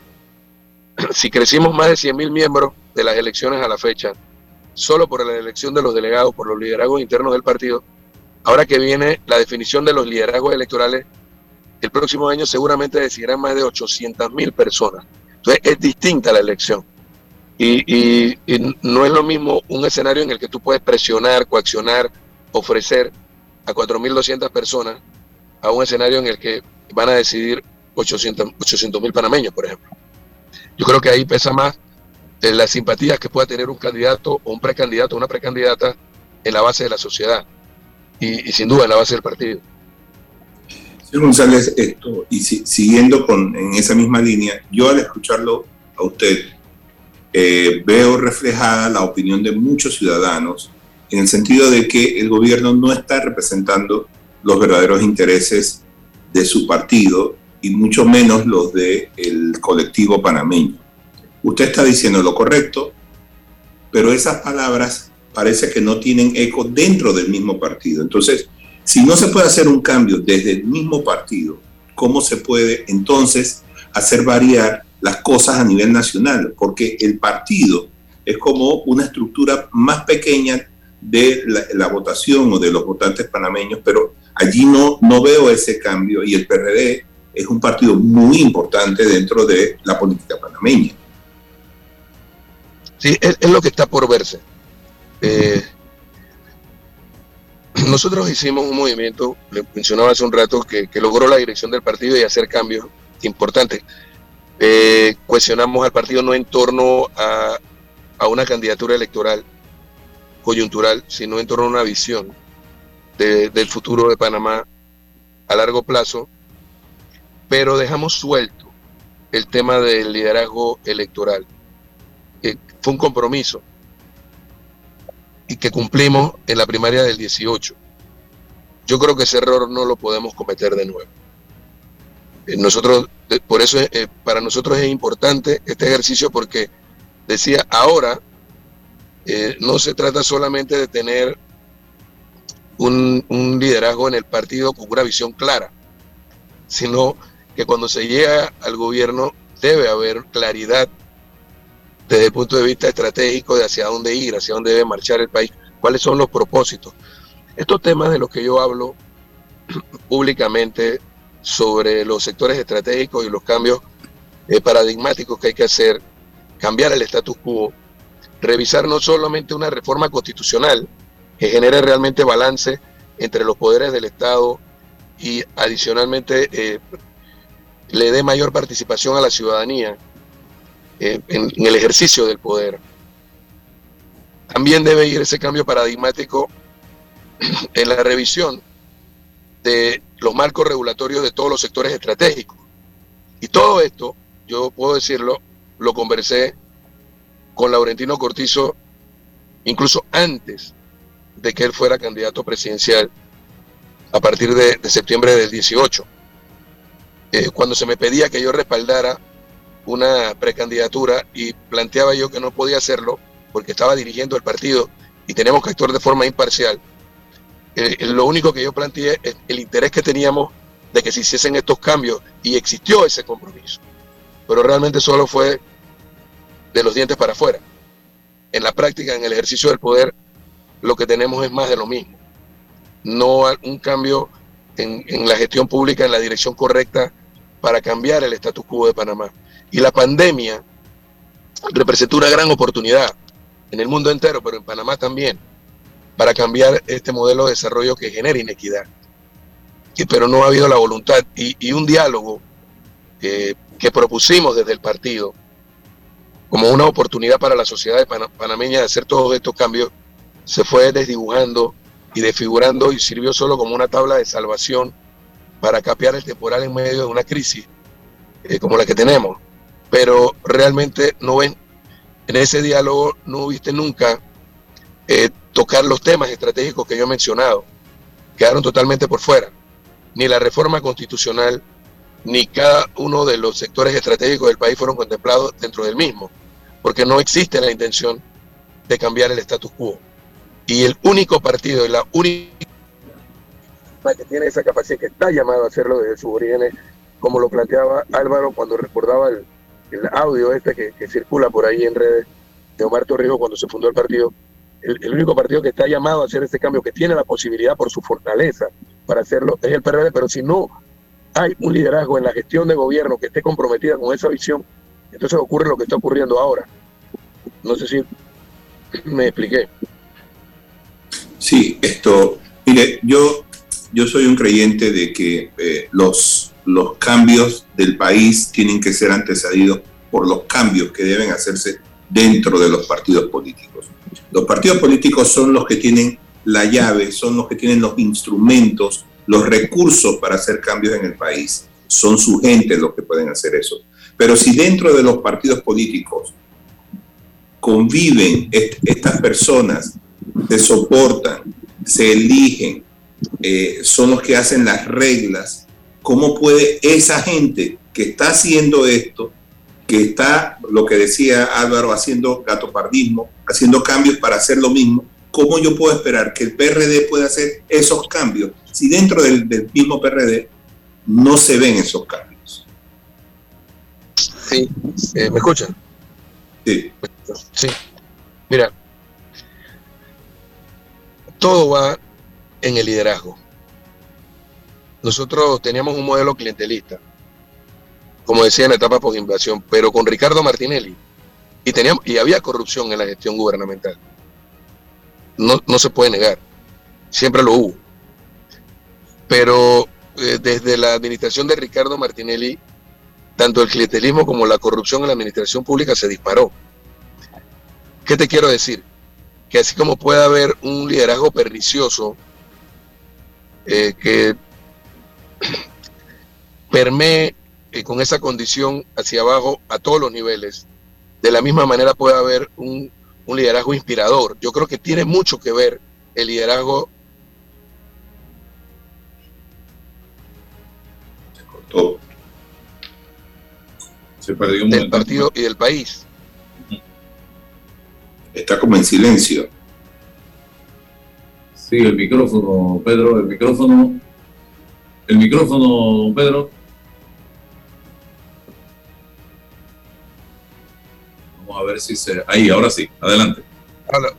[1.10, 4.12] si crecimos más de 100 mil miembros de las elecciones a la fecha,
[4.74, 7.82] solo por la elección de los delegados, por los liderazgos internos del partido,
[8.44, 11.06] ahora que viene la definición de los liderazgos electorales,
[11.80, 15.04] el próximo año seguramente decidirán más de 800 mil personas.
[15.36, 16.84] Entonces es distinta la elección.
[17.58, 18.36] Y,
[18.82, 22.10] no es lo mismo un escenario en el que tú puedes presionar, coaccionar,
[22.52, 23.12] ofrecer
[23.64, 24.96] a 4.200 personas
[25.62, 26.62] a un escenario en el que
[26.94, 27.62] van a decidir
[27.94, 29.90] 800 mil panameños, por ejemplo.
[30.76, 31.78] Yo creo que ahí pesa más
[32.40, 35.96] las simpatías que pueda tener un candidato o un precandidato o una precandidata
[36.44, 37.44] en la base de la sociedad
[38.20, 39.60] y, sin duda en la base del partido.
[41.04, 45.64] Señor González, esto, y siguiendo con, en esa misma línea, yo al escucharlo
[45.96, 46.46] a usted,
[47.32, 50.70] eh, veo reflejada la opinión de muchos ciudadanos
[51.10, 54.08] en el sentido de que el gobierno no está representando
[54.42, 55.82] los verdaderos intereses
[56.32, 60.76] de su partido y mucho menos los del colectivo panameño.
[61.42, 62.92] Usted está diciendo lo correcto,
[63.90, 68.02] pero esas palabras parece que no tienen eco dentro del mismo partido.
[68.02, 68.48] Entonces,
[68.84, 71.58] si no se puede hacer un cambio desde el mismo partido,
[71.94, 73.62] ¿cómo se puede entonces
[73.92, 77.88] hacer variar las cosas a nivel nacional, porque el partido
[78.24, 80.68] es como una estructura más pequeña
[81.00, 86.22] de la, votación o de los votantes panameños, pero allí no, no veo ese cambio
[86.22, 90.92] y el PRD es un partido muy importante dentro de la política panameña.
[92.98, 94.40] Sí, es, lo que está por verse.
[95.20, 95.62] Eh,
[97.88, 102.16] nosotros hicimos un movimiento, le mencionaba hace un rato, que, logró la dirección del partido
[102.16, 102.86] y hacer cambios
[103.22, 103.82] importantes.
[104.58, 107.58] Eh, cuestionamos al partido no en torno a,
[108.28, 109.44] una candidatura electoral
[110.42, 112.32] coyuntural, sino en torno a una visión
[113.18, 114.66] del futuro de Panamá
[115.48, 116.28] a largo plazo,
[117.48, 118.66] pero dejamos suelto
[119.32, 121.46] el tema del liderazgo electoral.
[122.80, 123.62] fue un compromiso
[125.48, 127.74] y que cumplimos en la primaria del 18.
[128.86, 131.10] Yo creo que ese error no lo podemos cometer de nuevo.
[132.46, 136.70] Eh, nosotros, eh, por eso eh, para nosotros es importante este ejercicio porque
[137.26, 138.20] decía, ahora
[139.58, 141.36] no se trata solamente de tener
[142.78, 145.70] un, liderazgo en el partido con una visión clara,
[146.66, 147.16] sino
[147.54, 150.88] que cuando se llega al gobierno debe haber claridad
[152.08, 155.28] desde el punto de vista estratégico de hacia dónde ir, hacia dónde debe marchar el
[155.28, 156.92] país, cuáles son los propósitos.
[157.56, 158.94] Estos temas de los que yo hablo
[160.08, 161.00] públicamente
[161.40, 163.80] sobre los sectores estratégicos y los cambios
[164.48, 166.00] eh, paradigmáticos que hay que hacer,
[166.58, 167.72] cambiar el status quo,
[168.40, 170.86] revisar no solamente una reforma constitucional
[171.38, 172.80] que genere realmente balance
[173.18, 174.58] entre los poderes del Estado
[175.18, 176.80] y adicionalmente eh,
[177.88, 179.96] le dé mayor participación a la ciudadanía,
[180.98, 182.78] en, el ejercicio del poder.
[184.48, 186.48] También debe ir ese cambio paradigmático
[187.74, 188.62] en la revisión
[189.62, 192.56] de los marcos regulatorios de todos los sectores estratégicos.
[193.40, 195.40] Y todo esto, yo puedo decirlo,
[195.78, 196.54] lo conversé
[197.54, 198.76] con Laurentino Cortizo
[199.64, 200.75] incluso antes
[201.36, 203.10] de que él fuera candidato presidencial
[204.12, 206.04] a partir de, septiembre del 18,
[207.32, 209.18] eh, cuando se me pedía que yo respaldara
[209.84, 213.18] una precandidatura y planteaba yo que no podía hacerlo
[213.52, 214.88] porque estaba dirigiendo el partido
[215.26, 216.80] y tenemos que actuar de forma imparcial.
[217.74, 220.50] Eh, lo único que yo planteé es el interés que teníamos
[220.92, 223.80] de que se hiciesen estos cambios y existió ese compromiso.
[224.48, 225.60] Pero realmente solo fue
[226.72, 227.58] de los dientes para afuera.
[228.52, 230.14] En la práctica, en el ejercicio del poder,
[230.82, 232.16] lo que tenemos es más de lo mismo.
[233.04, 234.28] No un cambio
[234.76, 237.12] en, en la gestión pública en la dirección correcta
[237.60, 239.30] para cambiar el status quo de Panamá.
[239.70, 240.62] Y la pandemia
[241.72, 243.10] representó una gran oportunidad
[243.70, 245.38] en el mundo entero, pero en Panamá también,
[246.16, 248.84] para cambiar este modelo de desarrollo que genera inequidad.
[250.08, 252.40] pero no ha habido la voluntad y, un diálogo
[253.18, 255.32] que propusimos desde el partido
[256.48, 259.90] como una oportunidad para la sociedad panameña de hacer todos estos cambios,
[260.46, 261.74] se fue desdibujando
[262.14, 264.94] y desfigurando y sirvió solo como una tabla de salvación
[265.60, 267.66] para capear el temporal en medio de una crisis
[268.44, 269.36] eh, como la que tenemos.
[269.90, 271.54] Pero realmente no ven,
[272.26, 274.20] en ese diálogo no viste nunca
[275.08, 277.64] eh, tocar los temas estratégicos que yo he mencionado,
[278.36, 279.50] quedaron totalmente por fuera,
[280.14, 281.62] ni la reforma constitucional,
[282.24, 286.30] ni cada uno de los sectores estratégicos del país fueron contemplados dentro del mismo,
[286.82, 288.22] porque no existe la intención
[288.88, 289.98] de cambiar el status quo.
[290.66, 292.50] Y el único partido la única
[294.16, 296.74] que tiene esa capacidad, que está llamado a hacerlo desde sus orígenes,
[297.18, 299.44] como lo planteaba Álvaro cuando recordaba el,
[299.90, 302.26] el audio este que, circula por ahí en redes
[302.76, 304.32] de Omar Torrijos cuando se fundó el partido,
[304.82, 307.90] el, único partido que está llamado a hacer este cambio, que tiene la posibilidad por
[307.90, 308.66] su fortaleza
[309.06, 310.68] para hacerlo, es el PRD, pero si no
[311.34, 314.64] hay un liderazgo en la gestión de gobierno que esté comprometida con esa visión,
[315.12, 316.66] entonces ocurre lo que está ocurriendo ahora.
[317.62, 318.04] No sé si
[319.04, 319.68] me expliqué.
[321.38, 323.44] Sí, esto, mire, yo,
[323.92, 329.12] yo soy un creyente de que eh, los los cambios del país tienen que ser
[329.12, 331.78] antecedidos por los cambios que deben hacerse
[332.10, 333.86] dentro de los partidos políticos.
[334.32, 339.06] Los partidos políticos son los que tienen la llave, son los que tienen los instrumentos,
[339.26, 341.66] los recursos para hacer cambios en el país.
[341.86, 343.76] Son su gente los que pueden hacer eso.
[344.16, 346.34] Pero si dentro de los partidos políticos
[347.60, 349.98] conviven estas personas,
[350.48, 351.42] se soportan,
[351.84, 352.84] se eligen,
[353.42, 355.66] eh, son los que hacen las reglas
[356.06, 359.32] ¿Cómo puede esa gente que está haciendo esto,
[359.88, 365.58] que está, lo que decía Álvaro, haciendo gatopardismo, haciendo cambios para hacer lo mismo, cómo
[365.58, 370.48] yo puedo esperar que el PRD pueda hacer esos cambios si dentro del, mismo PRD
[371.08, 372.64] no se ven esos cambios?
[374.48, 374.68] Sí,
[375.16, 375.74] eh, ¿me escuchan?
[376.64, 376.92] Sí.
[377.50, 377.66] Sí.
[378.48, 378.72] Mira,
[381.38, 381.98] todo va
[382.62, 383.36] en el liderazgo
[385.06, 386.98] nosotros teníamos un modelo clientelista,
[388.24, 390.96] como decía en la etapa post-invasión, pero con Ricardo Martinelli
[391.64, 393.96] Y, teníamos, y había corrupción en la gestión gubernamental.
[395.36, 396.40] No, no se puede negar.
[397.08, 397.74] Siempre lo hubo.
[399.28, 402.58] Pero eh, desde la administración de Ricardo Martinelli,
[403.36, 406.50] tanto el clientelismo como la corrupción en la administración pública se disparó.
[408.04, 408.82] ¿Qué te quiero decir?
[409.48, 412.16] Que así como puede haber un liderazgo pernicioso
[413.66, 414.34] eh, que
[416.70, 417.34] permee
[417.72, 420.66] eh, con esa condición hacia abajo a todos los niveles,
[421.22, 422.90] de la misma manera puede haber un,
[423.26, 424.36] un liderazgo inspirador.
[424.40, 425.80] Yo creo que tiene mucho que ver
[426.14, 426.88] el liderazgo
[434.20, 436.05] Se perdió un del partido y del país.
[438.36, 439.48] Está como en silencio.
[441.54, 443.98] Sí, el micrófono, Pedro, el micrófono.
[445.08, 446.50] El micrófono, Pedro.
[451.38, 452.22] Vamos a ver si se.
[452.26, 453.42] Ahí, ahora sí, adelante.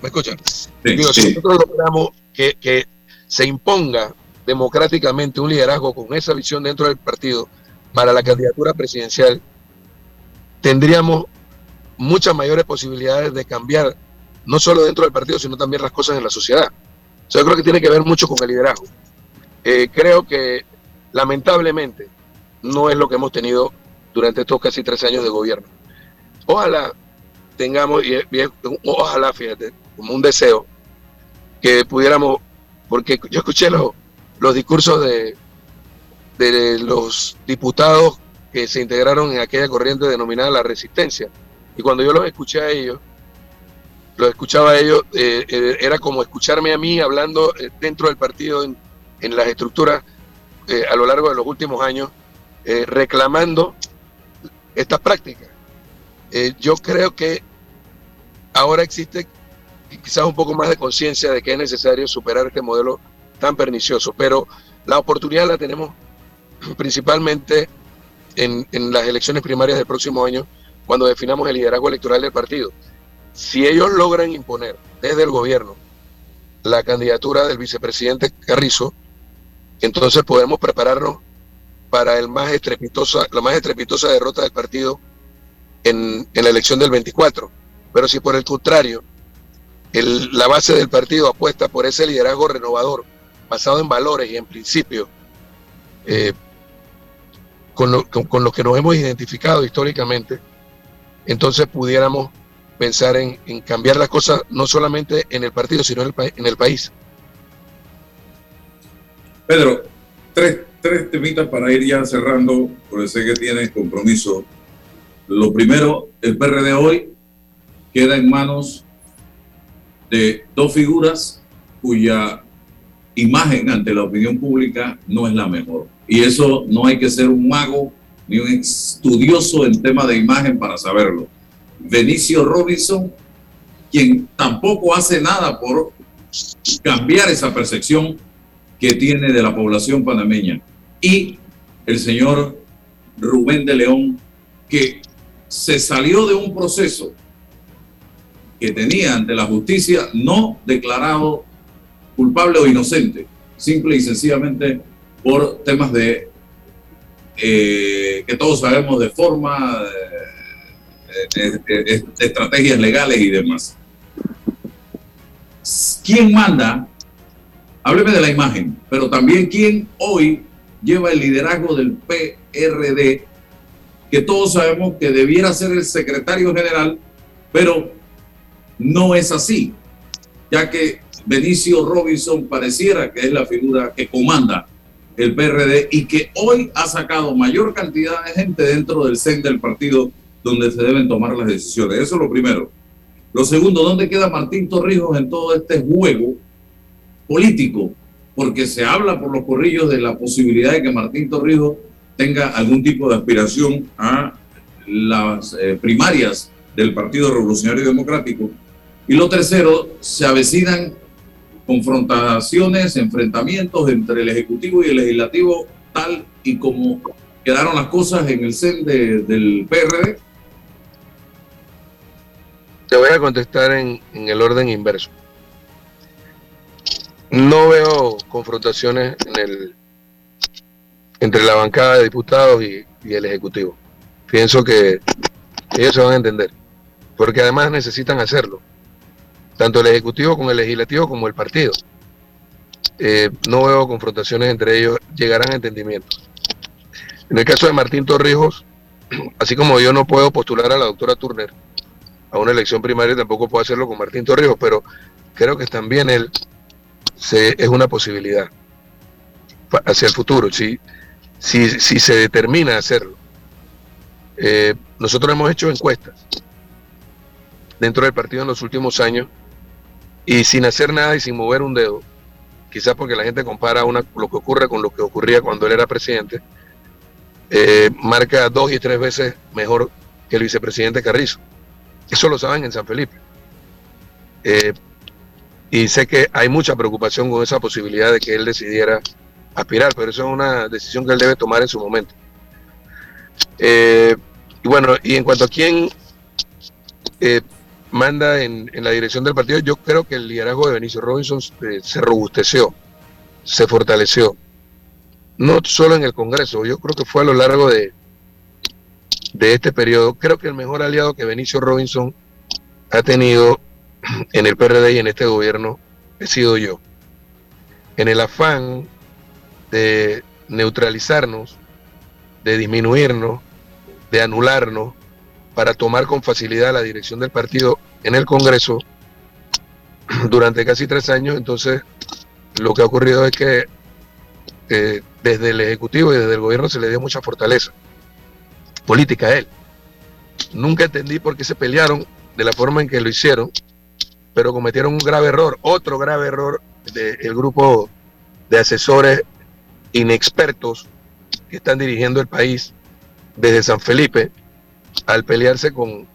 [0.02, 0.38] ¿Me escuchan?
[0.84, 2.86] Digo, Si nosotros logramos que, que
[3.28, 4.16] se imponga
[4.48, 7.48] democráticamente un liderazgo con esa visión dentro del partido
[7.94, 9.40] para la candidatura presidencial,
[10.62, 11.26] tendríamos
[11.98, 13.96] muchas mayores posibilidades de cambiar,
[14.48, 16.72] no solo dentro del partido, sino también las cosas en la sociedad.
[17.30, 18.86] yo creo que tiene que ver mucho con el liderazgo.
[19.64, 20.66] Eh, creo que
[21.12, 22.08] lamentablemente
[22.62, 23.74] no es lo que hemos tenido
[24.14, 25.68] durante estos casi tres años de gobierno.
[26.46, 26.94] Ojalá
[27.58, 28.18] tengamos, y,
[28.86, 30.66] ojalá, fíjate, como un deseo,
[31.62, 32.38] que pudiéramos,
[32.88, 33.92] porque yo escuché los,
[34.40, 35.36] los discursos de,
[36.38, 38.20] de los diputados
[38.54, 41.28] que se integraron en aquella corriente denominada la resistencia.
[41.76, 43.00] Y cuando yo los escuché a ellos,
[44.18, 48.18] los escuchaba a ellos, eh, eh, era como escucharme a mí hablando eh, dentro del
[48.18, 48.76] partido en,
[49.22, 50.04] en las estructuras
[50.92, 52.10] a lo largo de los últimos años,
[52.66, 53.74] reclamando
[54.76, 55.48] estas prácticas.
[56.60, 57.42] yo creo que
[58.54, 59.26] ahora existe
[60.04, 63.00] quizás un poco más de conciencia de que es necesario superar este modelo
[63.40, 64.46] tan pernicioso, pero
[64.86, 65.92] la oportunidad la tenemos
[66.78, 67.70] principalmente
[68.36, 70.46] en, las elecciones primarias del próximo año,
[70.86, 72.72] cuando definamos el liderazgo electoral del partido.
[73.38, 75.76] Si ellos logran imponer desde el gobierno
[76.64, 78.96] la candidatura del vicepresidente Carrizo,
[79.80, 81.18] entonces podemos prepararnos
[81.92, 85.00] para la más estrepitosa derrota del partido
[85.84, 87.52] en, la elección del 24.
[87.94, 89.04] Pero si por el contrario,
[89.94, 93.06] la base del partido apuesta por ese liderazgo renovador,
[93.48, 95.08] basado en valores y en principios,
[96.08, 96.34] eh,
[97.76, 100.40] con lo, con, que nos hemos identificado históricamente,
[101.28, 102.32] entonces pudiéramos
[102.78, 106.58] pensar en, cambiar las cosas no solamente en el partido, sino en el, en el
[106.58, 106.92] país.
[109.46, 109.84] Pedro,
[110.34, 114.44] tres, tres temitas para ir ya cerrando, porque sé que tienes compromiso.
[115.28, 117.10] Lo primero, el PRD hoy
[117.94, 118.86] queda en manos
[120.10, 121.42] de dos figuras
[121.82, 122.44] cuya
[123.16, 125.88] imagen ante la opinión pública no es la mejor.
[126.08, 127.92] Y eso no hay que ser un mago
[128.28, 131.28] ni un estudioso en tema de imagen para saberlo.
[131.80, 133.12] Benicio Robinson,
[133.92, 135.92] quien tampoco hace nada por
[136.84, 138.18] cambiar esa percepción
[138.80, 140.62] que tiene de la población panameña.
[141.02, 141.38] Y
[141.86, 142.58] el señor
[143.18, 144.20] Rubén de León,
[144.70, 145.02] que
[145.48, 147.14] se salió de un proceso
[148.60, 151.46] que tenía ante la justicia no declarado
[152.16, 154.82] culpable o inocente, simple y sencillamente
[155.24, 156.30] por temas de
[157.38, 159.90] eh, que todos sabemos de forma, de,
[162.20, 163.78] estrategias legales y demás.
[166.04, 166.88] ¿Quién manda?
[167.84, 170.44] Hábleme de la imagen, pero también quién hoy
[170.84, 173.26] lleva el liderazgo del PRD,
[174.10, 176.98] que todos sabemos que debiera ser el secretario general,
[177.52, 177.92] pero
[178.78, 179.74] no es así,
[180.52, 184.66] ya que Benicio Robinson pareciera que es la figura que comanda
[185.18, 189.60] el PRD y que hoy ha sacado mayor cantidad de gente dentro del CEN del
[189.60, 190.12] partido
[190.48, 192.00] donde se deben tomar las decisiones.
[192.00, 192.72] Eso es lo primero.
[193.34, 196.36] Lo segundo, ¿dónde queda Martín Torrijos en todo este juego
[197.28, 197.92] político?
[198.36, 201.76] Porque se habla por los corrillos de la posibilidad de que Martín Torrijos
[202.16, 204.34] tenga algún tipo de aspiración a
[204.88, 208.50] las eh, primarias del Partido Revolucionario Democrático.
[209.08, 210.94] Y lo tercero, se avecinan
[211.66, 217.02] confrontaciones, enfrentamientos entre el Ejecutivo y el Legislativo, tal y como
[217.48, 220.18] quedaron las cosas en el CEN del PRD?
[222.88, 225.10] Te voy a contestar en, el orden inverso.
[227.30, 229.76] No veo confrontaciones en el,
[231.20, 233.76] entre la bancada de diputados y, el Ejecutivo.
[234.30, 235.00] Pienso que
[235.78, 236.52] ellos se van a entender.
[237.16, 238.62] porque además necesitan hacerlo,
[239.58, 241.72] tanto el Ejecutivo como el Legislativo como el partido.
[243.00, 246.18] Eh, no veo confrontaciones entre ellos, llegarán a entendimiento.
[247.30, 248.66] En el caso de Martín Torrijos,
[249.40, 251.52] así como yo no puedo postular a la doctora Turner
[252.32, 254.84] a una elección primaria, tampoco puedo hacerlo con Martín Torrijos, pero
[255.34, 256.30] creo que también él
[257.32, 258.50] es una posibilidad
[259.86, 260.80] hacia el futuro, si,
[261.40, 263.16] si, si se determina hacerlo.
[264.38, 266.14] Eh, nosotros hemos hecho encuestas
[267.80, 269.28] dentro del partido en los últimos años
[270.26, 272.02] y sin hacer nada y sin mover un dedo,
[272.72, 275.74] quizás porque la gente compara una, lo que ocurre con lo que ocurría cuando él
[275.74, 276.42] era presidente,
[277.50, 279.90] eh, marca dos y tres veces mejor
[280.30, 281.40] que el vicepresidente Carrizo.
[282.10, 283.18] Eso lo saben en San Felipe.
[284.44, 284.74] Eh,
[285.70, 289.00] y sé que hay mucha preocupación con esa posibilidad de que él decidiera
[289.54, 292.14] aspirar, pero eso es una decisión que él debe tomar en su momento.
[293.60, 294.16] Eh,
[294.64, 295.90] y bueno, y en cuanto a quién
[297.92, 302.02] manda en, la dirección del partido, yo creo que el liderazgo de Benicio Robinson se
[302.02, 302.74] robusteció,
[303.44, 304.36] se fortaleció
[305.38, 307.94] no solo en el Congreso, yo creo que fue a lo largo de,
[309.34, 310.16] de este periodo.
[310.16, 312.14] Creo que el mejor aliado que Benicio Robinson
[312.92, 313.60] ha tenido
[314.34, 315.80] en el PRD y en este gobierno
[316.20, 316.80] he sido yo.
[317.98, 318.88] En el afán
[319.72, 321.58] de neutralizarnos,
[322.44, 323.42] de disminuirnos,
[324.12, 324.94] de anularnos,
[325.54, 328.78] para tomar con facilidad la dirección del partido en el Congreso
[330.30, 331.82] durante casi tres años, entonces
[332.62, 333.66] lo que ha ocurrido es que
[335.24, 337.74] desde el Ejecutivo y desde el gobierno se le dio mucha fortaleza
[338.88, 339.48] política él.
[340.54, 343.52] Nunca entendí por qué se pelearon de la forma en que lo hicieron,
[344.34, 346.62] pero cometieron un grave error, otro grave error
[346.94, 347.90] del grupo
[348.50, 349.22] de asesores
[349.92, 350.88] inexpertos
[351.50, 352.74] que están dirigiendo el país
[353.36, 354.32] desde San Felipe
[355.06, 356.08] al pelearse con,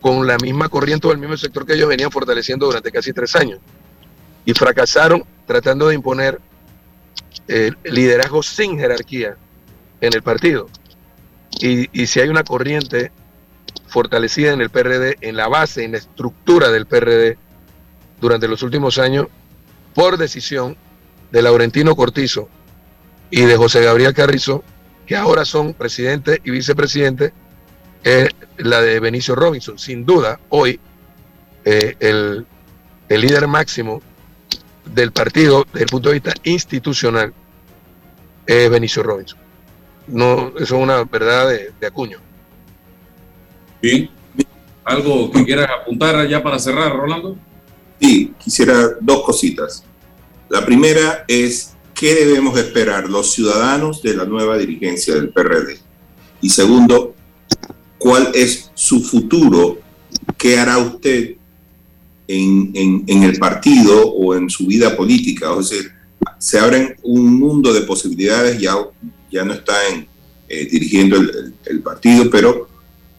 [0.00, 3.34] con la misma corriente o el mismo sector que ellos venían fortaleciendo durante casi tres
[3.36, 3.60] años.
[4.44, 6.40] Y fracasaron tratando de imponer
[7.48, 9.36] eh, liderazgo sin jerarquía
[10.00, 10.68] en el partido.
[11.62, 13.12] Y, si hay una corriente
[13.86, 17.36] fortalecida en el PRD, en la base, en la estructura del PRD,
[18.20, 19.26] durante los últimos años,
[19.94, 20.76] por decisión
[21.30, 22.48] de Laurentino Cortizo
[23.30, 24.64] y de José Gabriel Carrizo,
[25.06, 27.32] que ahora son presidente y vicepresidente,
[28.02, 29.78] es la de Benicio Robinson.
[29.78, 30.80] Sin duda, hoy
[31.64, 32.46] eh, el,
[33.08, 34.00] el líder máximo
[34.84, 37.34] del partido desde el punto de vista institucional
[38.46, 39.49] es Benicio Robinson.
[40.06, 42.18] No, eso es una verdad de, acuño.
[43.80, 44.10] Bien.
[44.84, 47.36] ¿Algo que quieras apuntar ya para cerrar, Rolando?
[48.00, 49.84] Sí, quisiera dos cositas.
[50.48, 55.78] La primera es, ¿qué debemos esperar los ciudadanos de la nueva dirigencia del PRD?
[56.40, 57.14] Y segundo,
[57.98, 59.78] ¿cuál es su futuro?
[60.36, 61.36] ¿Qué hará usted
[62.32, 65.52] en, el partido o en su vida política.
[65.58, 65.92] Es decir,
[66.38, 68.74] se abren un mundo de posibilidades, ya,
[69.30, 69.74] ya no está
[70.48, 72.68] eh, dirigiendo el, partido, pero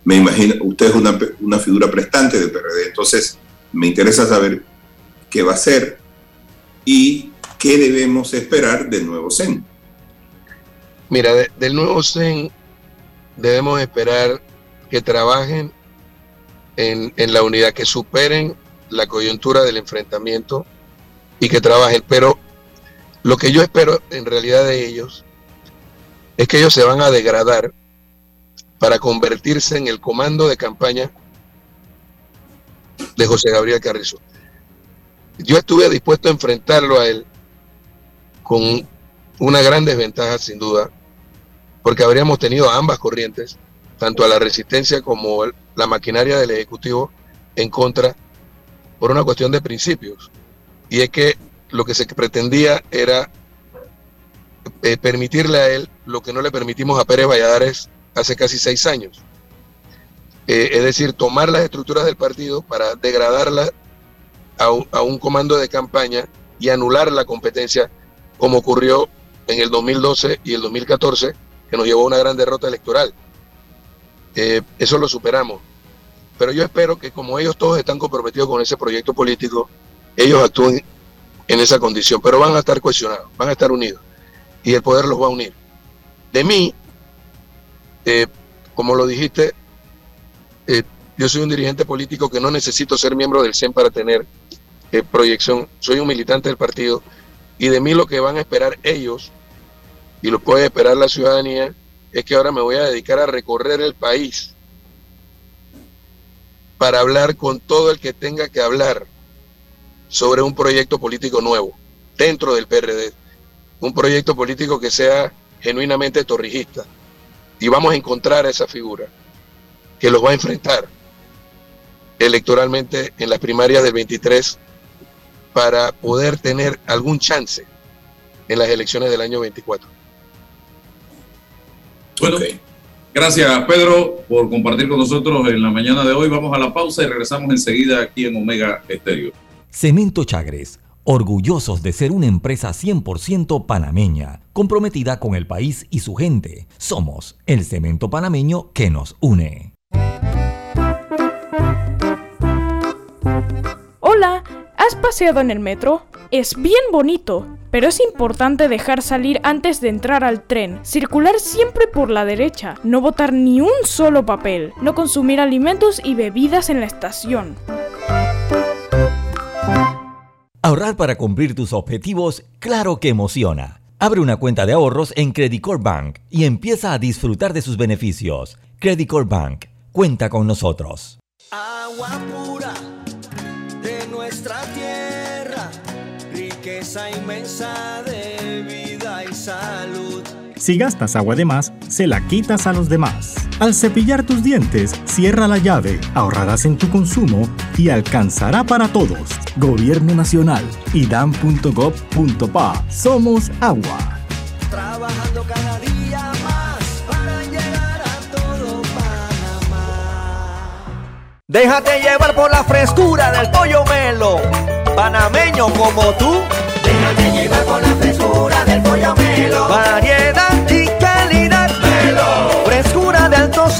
[0.03, 3.37] me imagino, usted es una, figura prestante del PRD, entonces
[3.71, 4.63] me interesa saber
[5.29, 5.97] qué va a hacer
[6.83, 9.63] y qué debemos esperar del nuevo CEN.
[11.09, 12.51] Mira, del nuevo CEN
[13.37, 14.41] debemos esperar
[14.89, 15.71] que trabajen
[16.75, 18.55] en, en la unidad, que superen
[18.89, 20.65] la coyuntura del enfrentamiento
[21.39, 22.03] y que trabajen.
[22.07, 22.37] Pero
[23.23, 25.23] lo que yo espero en realidad de ellos
[26.41, 27.71] es que ellos se van a degradar
[28.79, 31.11] para convertirse en el comando de campaña
[33.15, 34.17] de José Gabriel Carrizo.
[35.37, 37.27] Yo estuve dispuesto a enfrentarlo a él
[38.41, 38.87] con
[39.37, 40.89] una gran desventaja sin duda,
[41.83, 43.57] porque habríamos tenido ambas corrientes,
[43.99, 47.11] tanto a la resistencia como la maquinaria del Ejecutivo,
[47.55, 48.15] en contra
[48.97, 50.31] por una cuestión de principios.
[50.89, 51.37] Y es que
[51.69, 53.29] lo que se pretendía era
[54.83, 58.85] eh, permitirle a él lo que no le permitimos a Pérez Valladares hace casi seis
[58.87, 59.21] años.
[60.47, 63.71] Eh, es decir, tomar las estructuras del partido para degradarlas
[64.57, 66.27] a, a, un comando de campaña
[66.59, 67.91] y anular la competencia,
[68.39, 69.07] como ocurrió
[69.47, 71.33] en el 2012 y el 2014,
[71.69, 73.13] que nos llevó a una gran derrota electoral.
[74.33, 75.61] Eh, eso lo superamos.
[76.39, 79.69] Pero yo espero que como ellos todos están comprometidos con ese proyecto político,
[80.17, 80.83] ellos actúen
[81.47, 84.01] en esa condición, pero van a estar cohesionados, van a estar unidos
[84.63, 85.53] y el poder los va a unir.
[86.31, 86.73] De mí,
[88.05, 88.27] eh,
[88.75, 89.53] como lo dijiste,
[90.67, 90.83] eh,
[91.17, 94.25] yo soy un dirigente político que no necesito ser miembro del CEN para tener
[94.91, 97.01] eh, proyección, soy un militante del partido
[97.57, 99.31] y de mí lo que van a esperar ellos
[100.21, 101.73] y lo puede esperar la ciudadanía
[102.11, 104.53] es que ahora me voy a dedicar a recorrer el país
[106.77, 109.05] para hablar con todo el que tenga que hablar
[110.09, 111.73] sobre un proyecto político nuevo
[112.17, 113.13] dentro del PRD.
[113.81, 116.85] Un proyecto político que sea genuinamente torrijista.
[117.59, 119.05] Y vamos a encontrar a esa figura
[119.99, 120.87] que los va a enfrentar
[122.17, 124.57] electoralmente en las primarias del 23
[125.53, 127.65] para poder tener algún chance
[128.47, 129.87] en las elecciones del año 24.
[132.19, 132.37] Bueno,
[133.13, 136.29] gracias Pedro por compartir con nosotros en la mañana de hoy.
[136.29, 139.31] Vamos a la pausa y regresamos enseguida aquí en Omega Estéreo.
[139.69, 146.15] Cemento Chagres, orgullosos de ser una empresa 100% panameña, comprometida con el país y su
[146.15, 146.67] gente.
[146.77, 149.73] Somos el cemento panameño que nos une.
[153.99, 154.43] Hola,
[154.77, 156.05] ¿has paseado en el metro?
[156.31, 161.87] Es bien bonito, pero es importante dejar salir antes de entrar al tren, circular siempre
[161.87, 166.79] por la derecha, no botar ni un solo papel, no consumir alimentos y bebidas en
[166.79, 167.55] la estación.
[170.71, 173.81] Ahorrar para cumplir tus objetivos, claro que emociona.
[173.99, 178.57] Abre una cuenta de ahorros en Credit Bank y empieza a disfrutar de sus beneficios.
[178.79, 181.19] Credit Bank, cuenta con nosotros.
[181.51, 182.73] Agua pura
[183.83, 185.69] de nuestra tierra,
[186.31, 190.23] riqueza inmensa de vida y salud.
[190.61, 193.33] Si gastas agua de más, se la quitas a los demás.
[193.59, 197.49] Al cepillar tus dientes, cierra la llave, ahorrarás en tu consumo
[197.79, 199.31] y alcanzará para todos.
[199.55, 202.85] Gobierno Nacional, idam.gov.pa.
[202.91, 203.97] Somos agua.
[204.69, 210.77] Trabajando cada día más para llegar a todo Panamá.
[211.47, 214.39] Déjate llevar por la frescura del pollo melo,
[214.95, 216.39] panameño como tú.
[216.83, 219.67] Déjate llevar por la frescura del pollo melo.
[219.67, 220.40] Variedad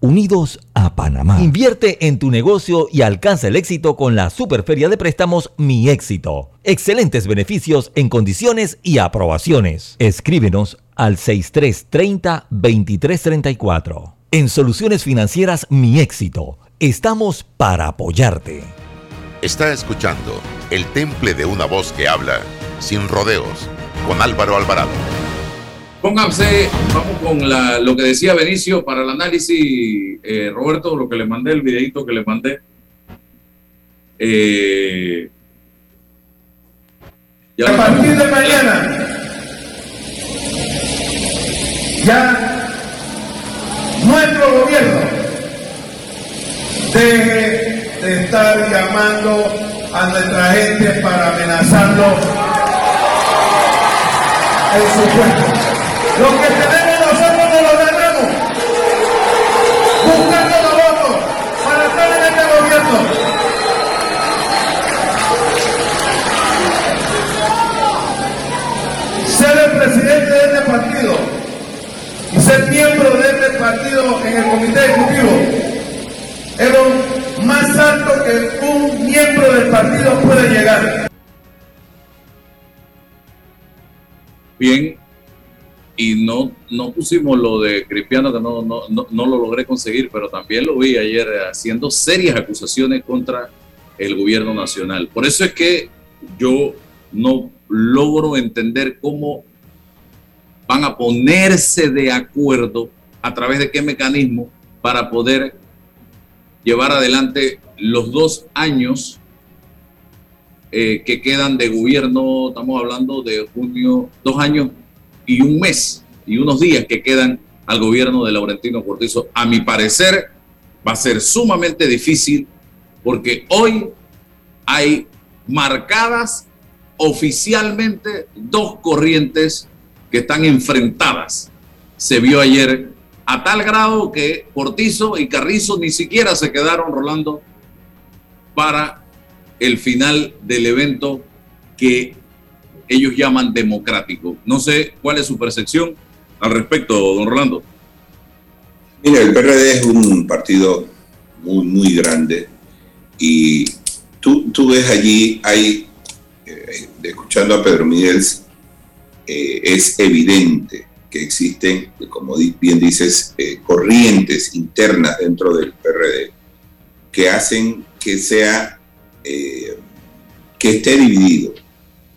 [0.00, 1.40] unidos a Panamá.
[1.40, 6.50] Invierte en tu negocio y alcanza el éxito con la Superferia de Préstamos Mi Éxito.
[6.64, 9.96] Excelentes beneficios en condiciones y aprobaciones.
[9.98, 14.14] Escríbenos al 6330-2334.
[14.32, 18.62] En Soluciones Financieras Mi Éxito, estamos para apoyarte.
[19.42, 20.40] Está escuchando
[20.70, 22.40] El Temple de una voz que habla
[22.78, 23.68] sin rodeos
[24.06, 24.90] con Álvaro Alvarado.
[26.02, 31.16] Pónganse, vamos con la, lo que decía Benicio para el análisis, eh, Roberto, lo que
[31.16, 32.60] le mandé, el videito que le mandé.
[34.18, 35.30] Eh,
[37.66, 39.06] a partir de mañana,
[42.06, 42.60] ya
[44.04, 45.00] nuestro gobierno
[46.94, 49.44] deje de estar llamando
[49.92, 52.06] a nuestra gente para amenazarlo
[54.74, 55.59] en su puesto.
[56.20, 58.28] Lo que tenemos nosotros no lo ganamos.
[60.04, 61.12] Buscando los votos
[61.64, 62.96] para estar en este gobierno.
[69.26, 71.12] Ser el presidente de este partido
[72.32, 75.30] y ser miembro de este partido en el comité ejecutivo
[76.58, 81.10] es lo más alto que un miembro del partido puede llegar.
[84.58, 84.99] Bien,
[86.00, 90.30] y no, no pusimos lo de Cristiano, que no, no, no, lo logré conseguir, pero
[90.30, 93.50] también lo vi ayer haciendo serias acusaciones contra
[93.98, 95.08] el gobierno nacional.
[95.08, 95.90] Por eso es que
[96.38, 96.72] yo
[97.12, 99.44] no logro entender cómo
[100.66, 102.88] van a ponerse de acuerdo
[103.20, 104.48] a través de qué mecanismo
[104.80, 105.54] para poder
[106.64, 109.20] llevar adelante los dos años
[110.72, 114.70] eh, que quedan de gobierno, estamos hablando de junio, dos años
[115.30, 119.60] y un mes y unos días que quedan al gobierno de Laurentino Cortizo, a mi
[119.60, 120.30] parecer,
[120.86, 122.48] va a ser sumamente difícil
[123.04, 123.90] porque hoy
[124.66, 125.06] hay
[125.46, 126.48] marcadas
[126.96, 129.68] oficialmente dos corrientes
[130.10, 131.52] que están enfrentadas.
[131.96, 132.90] Se vio ayer
[133.24, 137.40] a tal grado que Cortizo y Carrizo ni siquiera se quedaron rolando
[138.56, 139.04] para
[139.60, 141.22] el final del evento
[141.76, 142.16] que
[142.90, 144.36] ellos llaman democrático.
[144.44, 145.94] No sé cuál es su percepción
[146.40, 147.62] al respecto, don Rolando.
[149.02, 150.86] Mira, el PRD es un partido
[151.42, 152.48] muy, muy grande
[153.16, 153.64] y
[154.18, 155.86] tú, tú ves allí, hay,
[156.44, 158.20] eh, escuchando a Pedro Miguel,
[159.26, 166.32] eh, es evidente que existen, como bien dices, eh, corrientes internas dentro del PRD
[167.12, 168.78] que hacen que sea,
[169.22, 171.54] que esté dividido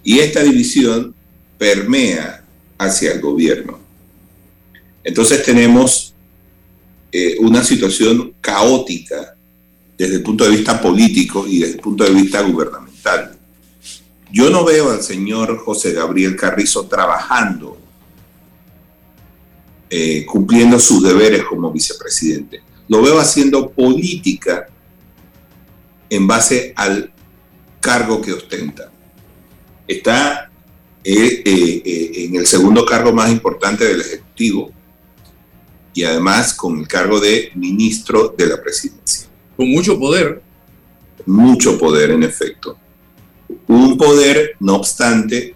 [0.04, 1.16] y esta división
[1.58, 2.44] permea
[2.78, 3.80] hacia el gobierno.
[5.04, 6.14] Entonces tenemos
[7.12, 9.36] eh, una situación caótica
[9.98, 13.38] desde el punto de vista político y desde el punto de vista gubernamental.
[14.32, 17.78] Yo no veo al señor José Gabriel Carrizo trabajando,
[19.90, 22.62] eh, cumpliendo sus deberes como vicepresidente.
[22.88, 24.68] Lo veo haciendo política
[26.10, 27.14] en base al
[27.80, 28.93] cargo que ostenta
[29.98, 30.50] está
[31.04, 34.72] eh, eh, eh, en el segundo cargo más importante del Ejecutivo
[35.94, 39.28] y además con el cargo de ministro de la presidencia.
[39.58, 40.42] Con mucho poder.
[41.26, 42.78] Mucho poder, en efecto.
[43.68, 45.56] Un poder, no obstante,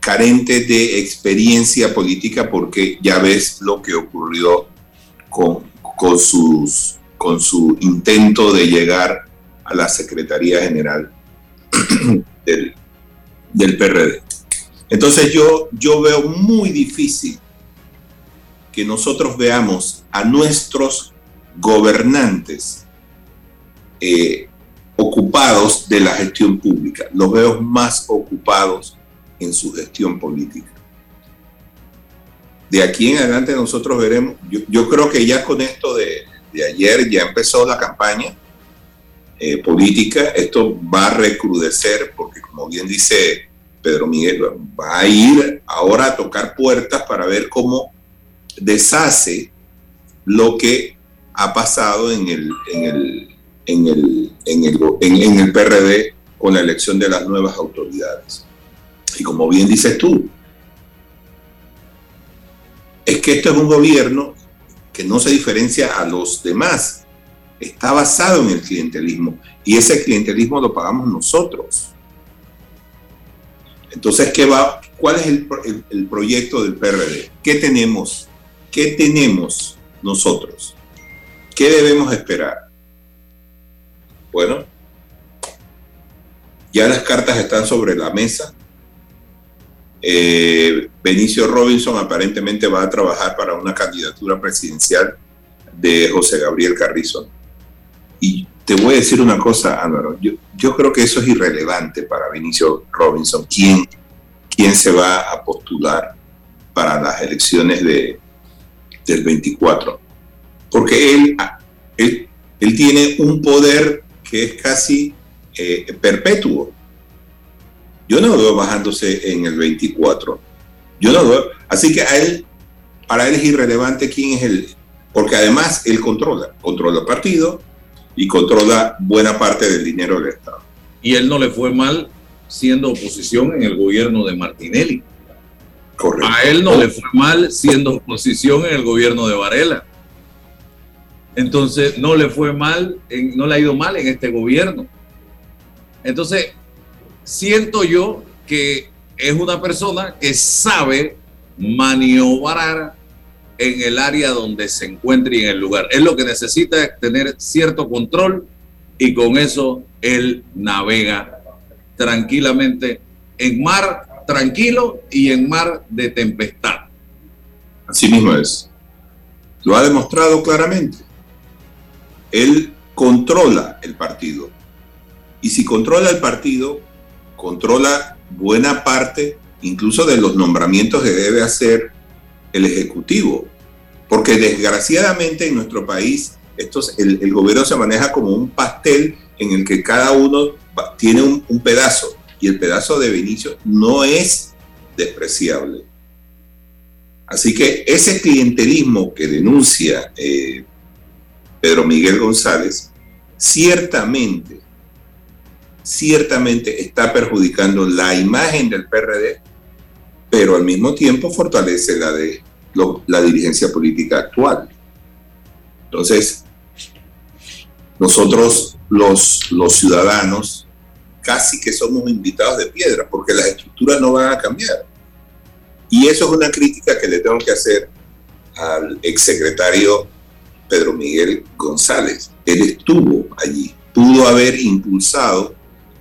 [0.00, 4.66] carente de experiencia política porque ya ves lo que ocurrió
[5.30, 9.24] con, con, sus, con su intento de llegar
[9.64, 11.10] a la Secretaría General
[12.44, 12.74] del,
[13.52, 14.22] del PRD.
[14.88, 17.38] Entonces yo, yo veo muy difícil
[18.70, 21.12] que nosotros veamos a nuestros
[21.56, 22.86] gobernantes
[24.00, 24.48] eh,
[24.96, 27.06] ocupados de la gestión pública.
[27.12, 28.96] Los veo más ocupados
[29.38, 30.70] en su gestión política.
[32.70, 34.36] De aquí en adelante nosotros veremos,
[34.68, 36.22] yo, creo que ya con esto de,
[36.52, 38.34] de ayer ya empezó la campaña
[39.44, 43.48] eh, política, esto va a recrudecer porque como bien dice
[43.82, 44.40] Pedro Miguel,
[44.78, 47.92] va a ir ahora a tocar puertas para ver cómo
[48.56, 49.50] deshace
[50.24, 50.96] lo que
[51.34, 53.36] ha pasado en el, en el,
[53.66, 58.44] en el, en el, en el PRD con la elección de las nuevas autoridades.
[59.18, 60.28] Y como bien dices tú,
[63.04, 64.36] es que esto es un gobierno
[64.92, 67.01] que no se diferencia a los demás
[67.66, 71.88] está basado en el clientelismo y ese clientelismo lo pagamos nosotros.
[73.90, 74.80] Entonces, ¿qué va?
[75.02, 77.28] ¿cuál es el, proyecto del PRD?
[77.42, 78.28] ¿Qué tenemos?
[78.70, 80.76] ¿Qué tenemos nosotros?
[81.56, 82.68] ¿Qué debemos esperar?
[84.30, 84.64] Bueno,
[86.72, 88.54] ya las cartas están sobre la mesa.
[90.00, 95.16] Eh, Benicio Robinson aparentemente va a trabajar para una candidatura presidencial
[95.72, 97.28] de José Gabriel Carrizo.
[98.22, 100.16] Y te voy a decir una cosa, Álvaro.
[100.20, 103.44] Yo, yo creo que eso es irrelevante para Benicio Robinson.
[103.52, 103.84] ¿Quién,
[104.48, 106.14] quién se va a postular
[106.72, 108.20] para las elecciones de,
[109.04, 110.00] del 24?
[110.70, 111.36] Porque él,
[111.96, 112.28] él,
[112.60, 115.12] él tiene un poder que es casi
[115.58, 116.70] eh, perpetuo.
[118.08, 120.40] Yo no lo veo bajándose en el 24.
[121.00, 121.44] Yo no lo veo.
[121.68, 122.46] Así que a él,
[123.08, 124.68] para él es irrelevante quién es el,
[125.12, 127.60] porque además él controla, controla el partido
[128.14, 130.58] y controla buena parte del dinero del Estado.
[131.02, 132.08] Y él no le fue mal
[132.48, 135.02] siendo oposición en el gobierno de Martinelli.
[135.96, 136.28] Correcto.
[136.30, 139.84] A él no le fue mal siendo oposición en el gobierno de Varela.
[141.34, 142.98] Entonces no le fue mal,
[143.34, 144.86] no le ha ido mal en este gobierno.
[146.04, 146.52] Entonces,
[147.24, 151.16] siento yo que es una persona que sabe
[151.56, 152.94] maniobrar
[153.62, 155.86] en el área donde se encuentre y en el lugar.
[155.90, 158.46] Es lo que necesita es tener cierto control
[158.98, 161.40] y con eso él navega
[161.96, 163.00] tranquilamente
[163.38, 166.86] en mar tranquilo y en mar de tempestad.
[167.86, 168.68] Así mismo es.
[169.64, 170.98] Lo ha demostrado claramente.
[172.30, 174.50] Él controla el partido.
[175.40, 176.80] Y si controla el partido,
[177.36, 181.92] controla buena parte incluso de los nombramientos que debe hacer
[182.52, 183.46] el Ejecutivo.
[184.12, 186.32] Porque desgraciadamente en nuestro país
[186.98, 190.50] el, gobierno se maneja como un pastel en el que cada uno
[190.98, 194.52] tiene un, un pedazo y el pedazo de Benicio no es
[194.98, 195.84] despreciable.
[197.26, 200.62] Así que ese clientelismo que denuncia eh,
[201.62, 202.90] Pedro Miguel González,
[203.38, 204.60] ciertamente,
[205.82, 209.40] ciertamente está perjudicando la imagen del PRD,
[210.28, 212.51] pero al mismo tiempo fortalece la de
[213.06, 214.68] la dirigencia política actual.
[215.84, 216.44] Entonces,
[217.98, 220.66] nosotros los, los ciudadanos
[221.22, 224.84] casi que somos invitados de piedra, porque las estructuras no van a cambiar.
[225.88, 227.88] Y eso es una crítica que le tengo que hacer
[228.56, 230.08] al exsecretario
[230.68, 232.30] Pedro Miguel González.
[232.44, 235.54] Él estuvo allí, pudo haber impulsado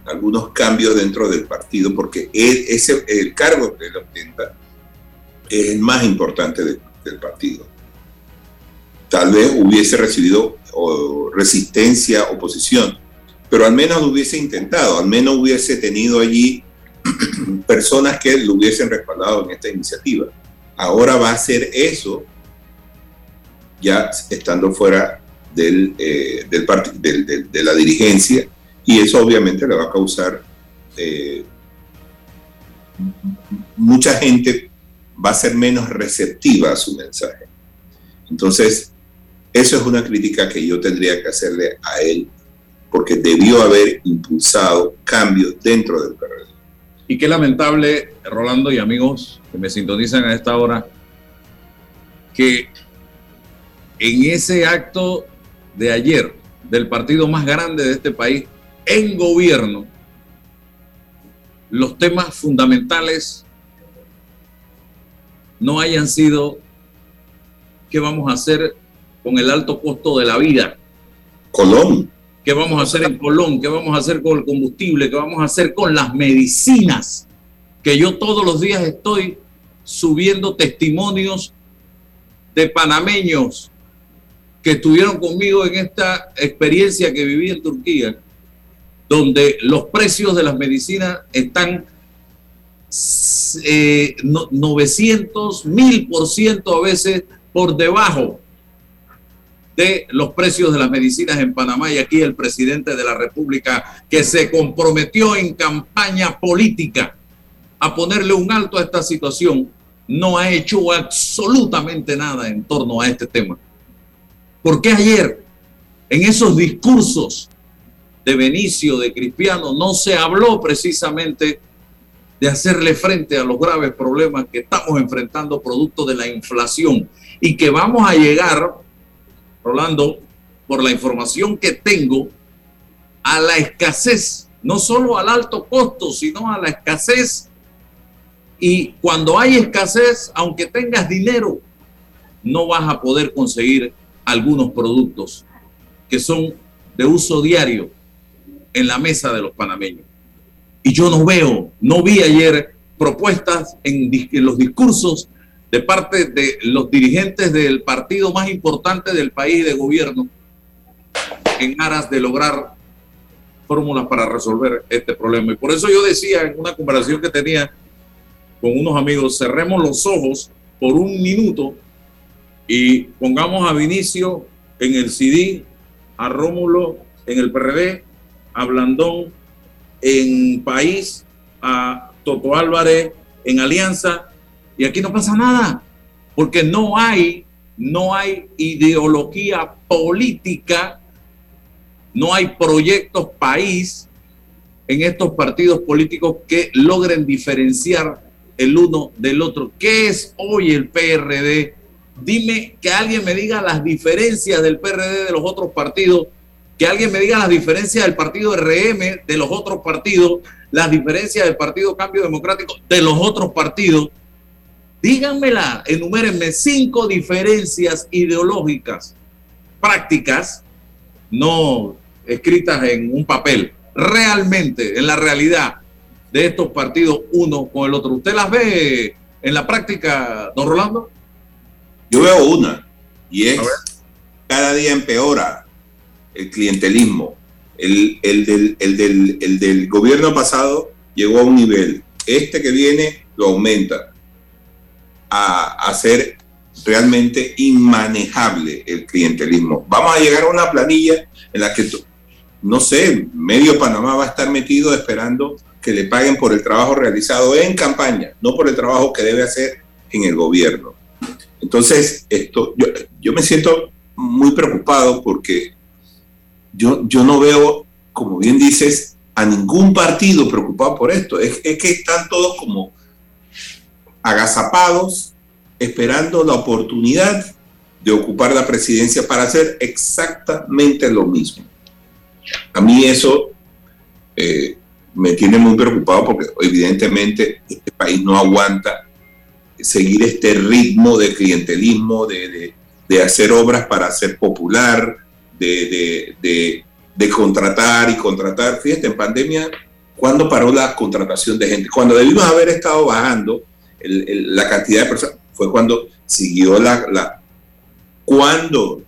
[0.06, 4.56] algunos cambios dentro del partido, porque él, ese, el cargo que él ostenta
[5.52, 7.68] es el más importante de, del partido.
[9.10, 10.58] Tal vez hubiese recibido
[11.36, 12.98] resistencia, oposición,
[13.50, 16.64] pero al menos hubiese intentado, al menos hubiese tenido allí
[17.68, 20.28] personas que lo hubiesen respaldado en esta iniciativa.
[20.78, 22.24] Ahora va a hacer eso
[23.82, 25.20] ya estando fuera
[25.54, 28.48] del, eh, de la dirigencia
[28.86, 30.42] y eso obviamente le va a causar
[30.96, 31.44] eh,
[33.76, 34.71] mucha gente
[35.24, 37.46] va a ser menos receptiva a su mensaje.
[38.30, 38.92] Entonces,
[39.54, 42.28] eso es una crítica que yo tendría que hacerle a él
[42.90, 46.52] porque debió haber impulsado cambios dentro del PRD.
[47.08, 50.86] Y qué lamentable, Rolando y amigos que me sintonizan a esta hora,
[52.34, 52.70] que
[54.00, 55.26] en ese acto
[55.76, 56.34] de ayer
[56.70, 58.46] del partido más grande de este país
[58.86, 59.86] en gobierno,
[61.70, 63.46] los temas fundamentales
[65.62, 66.58] no hayan sido
[67.90, 68.76] qué vamos a hacer
[69.24, 70.76] con el alto costo de la vida.
[71.52, 72.12] Colón.
[72.44, 75.40] Qué vamos a hacer en Colón, qué vamos a hacer con el combustible, qué vamos
[75.40, 77.28] a hacer con las medicinas,
[77.84, 79.38] que yo todos los días estoy
[79.84, 81.54] subiendo testimonios
[82.56, 83.70] de panameños
[84.64, 88.18] que estuvieron conmigo en esta experiencia que viví en Turquía,
[89.08, 91.86] donde los precios de las medicinas están
[93.64, 97.24] eh, 900, 1000 por ciento a veces
[97.54, 98.40] por debajo
[99.76, 104.04] de los precios de las medicinas en Panamá y aquí el presidente de la República
[104.10, 107.16] que se comprometió en campaña política
[107.80, 109.70] a ponerle un alto a esta situación,
[110.08, 113.58] no ha hecho absolutamente nada en torno a este tema.
[114.62, 115.44] Porque ayer,
[116.10, 117.50] en esos discursos
[118.24, 121.60] de Benicio, de Cristiano, no se habló precisamente
[122.42, 127.08] de hacerle frente a los graves problemas que estamos enfrentando producto de la inflación
[127.40, 128.82] y que vamos a llegar
[129.64, 130.20] Rolando,
[130.68, 132.30] por la información que tengo,
[133.24, 137.50] a la escasez, no solo al alto costo, sino a la escasez.
[138.60, 141.60] Y cuando hay escasez, aunque tengas dinero,
[142.42, 143.94] no vas a poder conseguir
[144.26, 145.46] algunos productos
[146.10, 146.56] que son
[146.98, 147.92] de uso diario
[148.74, 150.06] en la mesa de los panameños.
[150.84, 155.28] Y yo no veo, no vi ayer propuestas en, en los discursos
[155.72, 160.28] de parte de los dirigentes del partido más importante del país de gobierno
[161.60, 162.74] en aras de lograr
[163.68, 165.54] fórmulas para resolver este problema.
[165.54, 167.72] Y por eso yo decía en una conversación que tenía
[168.60, 171.74] con unos amigos, cerremos los ojos por un minuto
[172.68, 174.46] y pongamos a Vinicio
[174.80, 175.64] en el CD,
[176.18, 178.04] a Rómulo en el PRD,
[178.54, 179.32] a Blandón
[180.02, 181.26] en País,
[181.62, 183.12] a Toto Álvarez
[183.44, 184.30] en Alianza,
[184.78, 185.84] y aquí no pasa nada,
[186.36, 187.46] porque no hay,
[187.78, 191.00] no hay ideología política,
[192.14, 194.08] no hay proyectos país
[194.88, 198.22] en estos partidos políticos que logren diferenciar
[198.58, 199.72] el uno del otro.
[199.80, 201.76] ¿Qué es hoy el PRD?
[202.22, 206.28] Dime que alguien me diga las diferencias del PRD de los otros partidos,
[206.82, 210.40] que alguien me diga las diferencias del partido RM de los otros partidos,
[210.72, 214.10] las diferencias del Partido Cambio Democrático de los otros partidos.
[215.00, 219.14] Díganmela, enumérenme cinco diferencias ideológicas,
[219.80, 220.64] prácticas,
[221.30, 225.76] no escritas en un papel, realmente, en la realidad
[226.34, 228.10] de estos partidos uno con el otro.
[228.14, 231.12] ¿Usted las ve en la práctica, don Rolando?
[232.10, 232.88] Yo veo una,
[233.30, 233.62] y es
[234.48, 235.61] cada día empeora
[236.34, 237.36] el clientelismo.
[237.78, 242.04] El, del, el, del, gobierno pasado llegó a un nivel.
[242.28, 244.12] Este que viene lo aumenta
[245.30, 246.38] a, a ser
[246.86, 249.86] realmente inmanejable el clientelismo.
[249.90, 251.90] Vamos a llegar a una planilla en la que,
[252.62, 256.94] no sé, medio Panamá va a estar metido esperando que le paguen por el trabajo
[256.94, 260.94] realizado en campaña, no por el trabajo que debe hacer en el gobierno.
[261.60, 262.88] Entonces, esto, yo,
[263.20, 265.74] yo me siento muy preocupado porque
[266.74, 271.40] yo, yo no veo, como bien dices, a ningún partido preocupado por esto.
[271.40, 272.92] Es, es que están todos como
[274.24, 275.34] agazapados,
[275.80, 277.46] esperando la oportunidad
[278.04, 281.66] de ocupar la presidencia para hacer exactamente lo mismo.
[282.74, 283.52] A mí eso
[284.36, 284.78] eh,
[285.14, 289.08] me tiene muy preocupado porque evidentemente este país no aguanta
[289.80, 292.74] seguir este ritmo de clientelismo, de,
[293.24, 295.18] hacer obras para ser popular,
[295.62, 298.80] de, contratar y contratar.
[298.82, 299.70] Fíjate, en pandemia,
[300.16, 301.90] ¿cuándo paró la contratación de gente?
[301.90, 303.64] Cuando debimos haber estado bajando
[304.04, 307.42] la cantidad de personas, fue cuando siguió la, la
[308.26, 309.04] cuando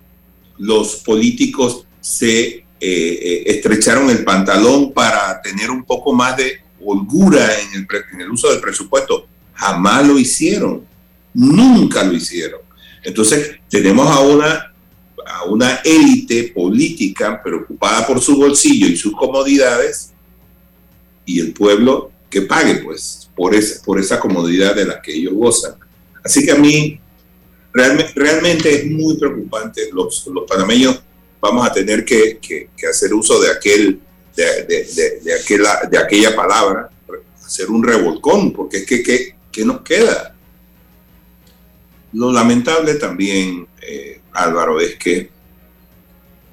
[0.58, 7.48] los políticos se eh, eh, estrecharon el pantalón para tener un poco más de holgura
[7.60, 9.26] en el, en el uso del presupuesto.
[9.54, 10.84] Jamás lo hicieron,
[11.32, 12.60] nunca lo hicieron.
[13.02, 14.73] Entonces tenemos a una,
[15.26, 20.12] a una élite política preocupada por su bolsillo y sus comodidades
[21.26, 25.34] y el pueblo que pague pues por esa, por esa comodidad de la que ellos
[25.34, 25.74] gozan.
[26.22, 27.00] Así que a mí
[27.72, 29.88] realmente, es muy preocupante.
[29.92, 31.02] Los, los panameños
[31.40, 32.38] vamos a tener que,
[32.88, 34.00] hacer uso de, aquel,
[34.34, 36.90] de, aquella, de aquella palabra,
[37.44, 40.34] hacer un revolcón, porque es que ¿qué nos queda?
[42.12, 45.30] Lo lamentable también, eh, Álvaro, es que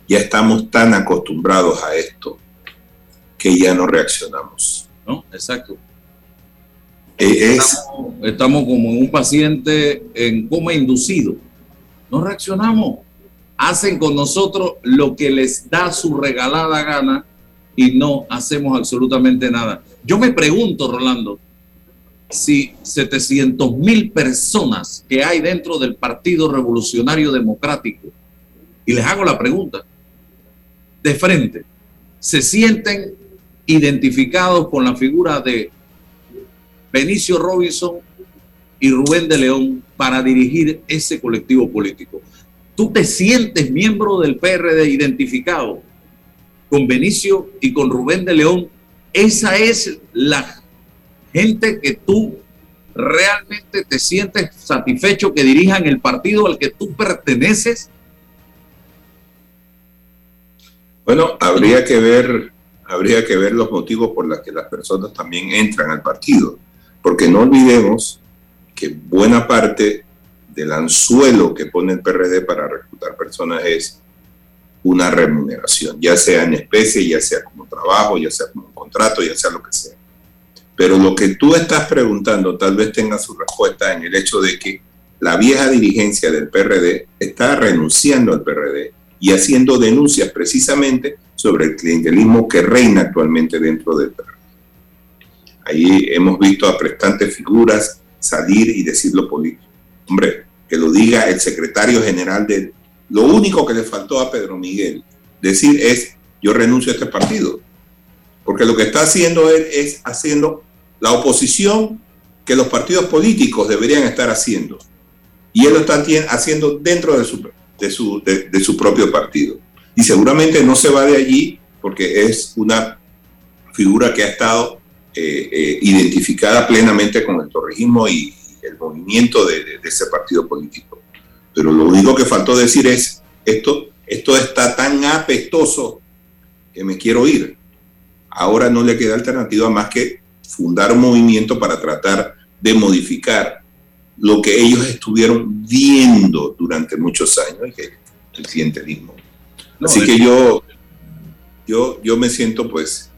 [0.07, 2.37] ya estamos tan acostumbrados a esto
[3.37, 4.87] que ya no reaccionamos.
[5.05, 5.25] ¿No?
[5.33, 5.75] Exacto.
[7.17, 11.35] Eh, estamos, estamos como un paciente en coma inducido.
[12.09, 12.99] No reaccionamos
[13.61, 17.23] hacen con nosotros lo que les da su regalada gana
[17.75, 19.83] y no hacemos absolutamente nada.
[20.03, 21.39] Yo me pregunto, Rolando,
[22.31, 28.07] si 700 mil personas que hay dentro del Partido Revolucionario Democrático,
[28.85, 29.83] y les hago la pregunta,
[31.03, 31.63] de frente,
[32.19, 33.13] se sienten
[33.65, 35.71] identificados con la figura de
[36.91, 37.95] Benicio Robinson
[38.79, 42.21] y Rubén de León para dirigir ese colectivo político
[42.75, 45.81] tú te sientes miembro del PRD identificado
[46.69, 48.69] con Benicio y con Rubén de León,
[49.13, 50.60] esa es la
[51.33, 52.37] gente que tú
[52.93, 57.89] realmente te sientes satisfecho que dirijan el partido al que tú perteneces?
[61.05, 62.51] Bueno, habría que ver,
[62.85, 66.57] habría que ver los motivos por los que las personas también entran al partido,
[67.01, 68.19] porque no olvidemos
[68.75, 70.05] que buena parte
[70.49, 73.99] del anzuelo que pone el PRD para reclutar personas es
[74.83, 79.35] una remuneración, ya sea en especie, ya sea como trabajo, ya sea como contrato, ya
[79.35, 79.95] sea lo que sea.
[80.75, 84.57] Pero lo que tú estás preguntando tal vez tenga su respuesta en el hecho de
[84.57, 84.81] que
[85.19, 91.75] la vieja dirigencia del PRD está renunciando al PRD y haciendo denuncias precisamente sobre el
[91.75, 94.31] clientelismo que reina actualmente dentro del PRD.
[95.65, 99.71] Ahí hemos visto a prestantes figuras salir y decir lo político
[100.11, 102.73] Hombre, que lo diga el secretario general de...
[103.09, 105.03] Lo único que le faltó a Pedro Miguel
[105.41, 107.61] decir es, yo renuncio a este partido.
[108.51, 110.61] Porque lo que está haciendo él es haciendo
[110.99, 112.01] la oposición
[112.43, 114.77] que los partidos políticos deberían estar haciendo.
[115.53, 117.49] Y él lo está haciendo dentro de su,
[117.79, 119.57] de su, de, su propio partido.
[119.95, 122.99] Y seguramente no se va de allí porque es una
[123.71, 124.81] figura que ha estado
[125.15, 131.01] eh, eh, identificada plenamente con el torrijismo y, el movimiento de, de, ese partido político.
[131.55, 136.01] Pero lo único que faltó decir es, esto, esto está tan apestoso
[136.73, 137.60] que me quiero ir.
[138.31, 143.61] Ahora no le queda alternativa más que fundar un movimiento para tratar de modificar
[144.17, 147.93] lo que ellos estuvieron viendo durante muchos años, que
[148.37, 149.15] el clientelismo.
[149.81, 150.63] Así que yo,
[151.67, 153.09] yo, yo me siento pues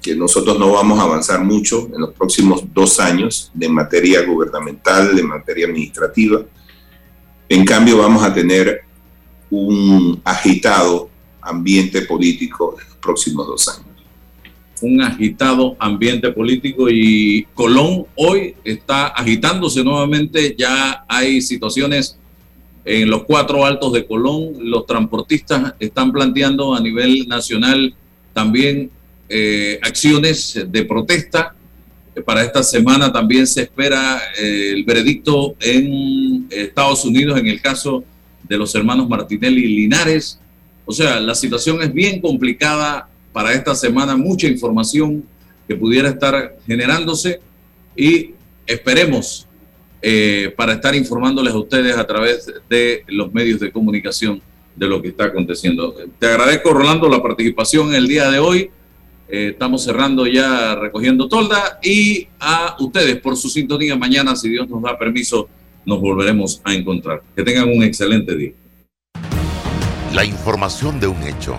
[0.00, 5.14] que nosotros no vamos a avanzar mucho en los próximos dos años de materia gubernamental,
[5.16, 6.44] de materia administrativa.
[7.48, 8.82] En cambio, vamos a tener
[9.50, 11.08] un agitado
[11.40, 13.91] ambiente político en los próximos dos años
[14.82, 22.18] un agitado ambiente político y Colón hoy está agitándose nuevamente, ya hay situaciones
[22.84, 27.94] en los cuatro altos de Colón, los transportistas están planteando a nivel nacional
[28.32, 28.90] también
[29.28, 31.54] eh, acciones de protesta.
[32.26, 38.04] Para esta semana también se espera eh, el veredicto en Estados Unidos en el caso
[38.42, 40.38] de los hermanos Martinelli y Linares.
[40.84, 45.24] O sea, la situación es bien complicada para esta semana mucha información
[45.66, 47.40] que pudiera estar generándose
[47.96, 48.32] y
[48.66, 49.46] esperemos
[50.00, 54.42] eh, para estar informándoles a ustedes a través de los medios de comunicación
[54.74, 55.94] de lo que está aconteciendo.
[56.18, 58.70] Te agradezco, Rolando, la participación en el día de hoy.
[59.28, 63.96] Eh, estamos cerrando ya recogiendo tolda y a ustedes por su sintonía.
[63.96, 65.48] Mañana, si Dios nos da permiso,
[65.86, 67.22] nos volveremos a encontrar.
[67.34, 68.52] Que tengan un excelente día.
[70.14, 71.58] La información de un hecho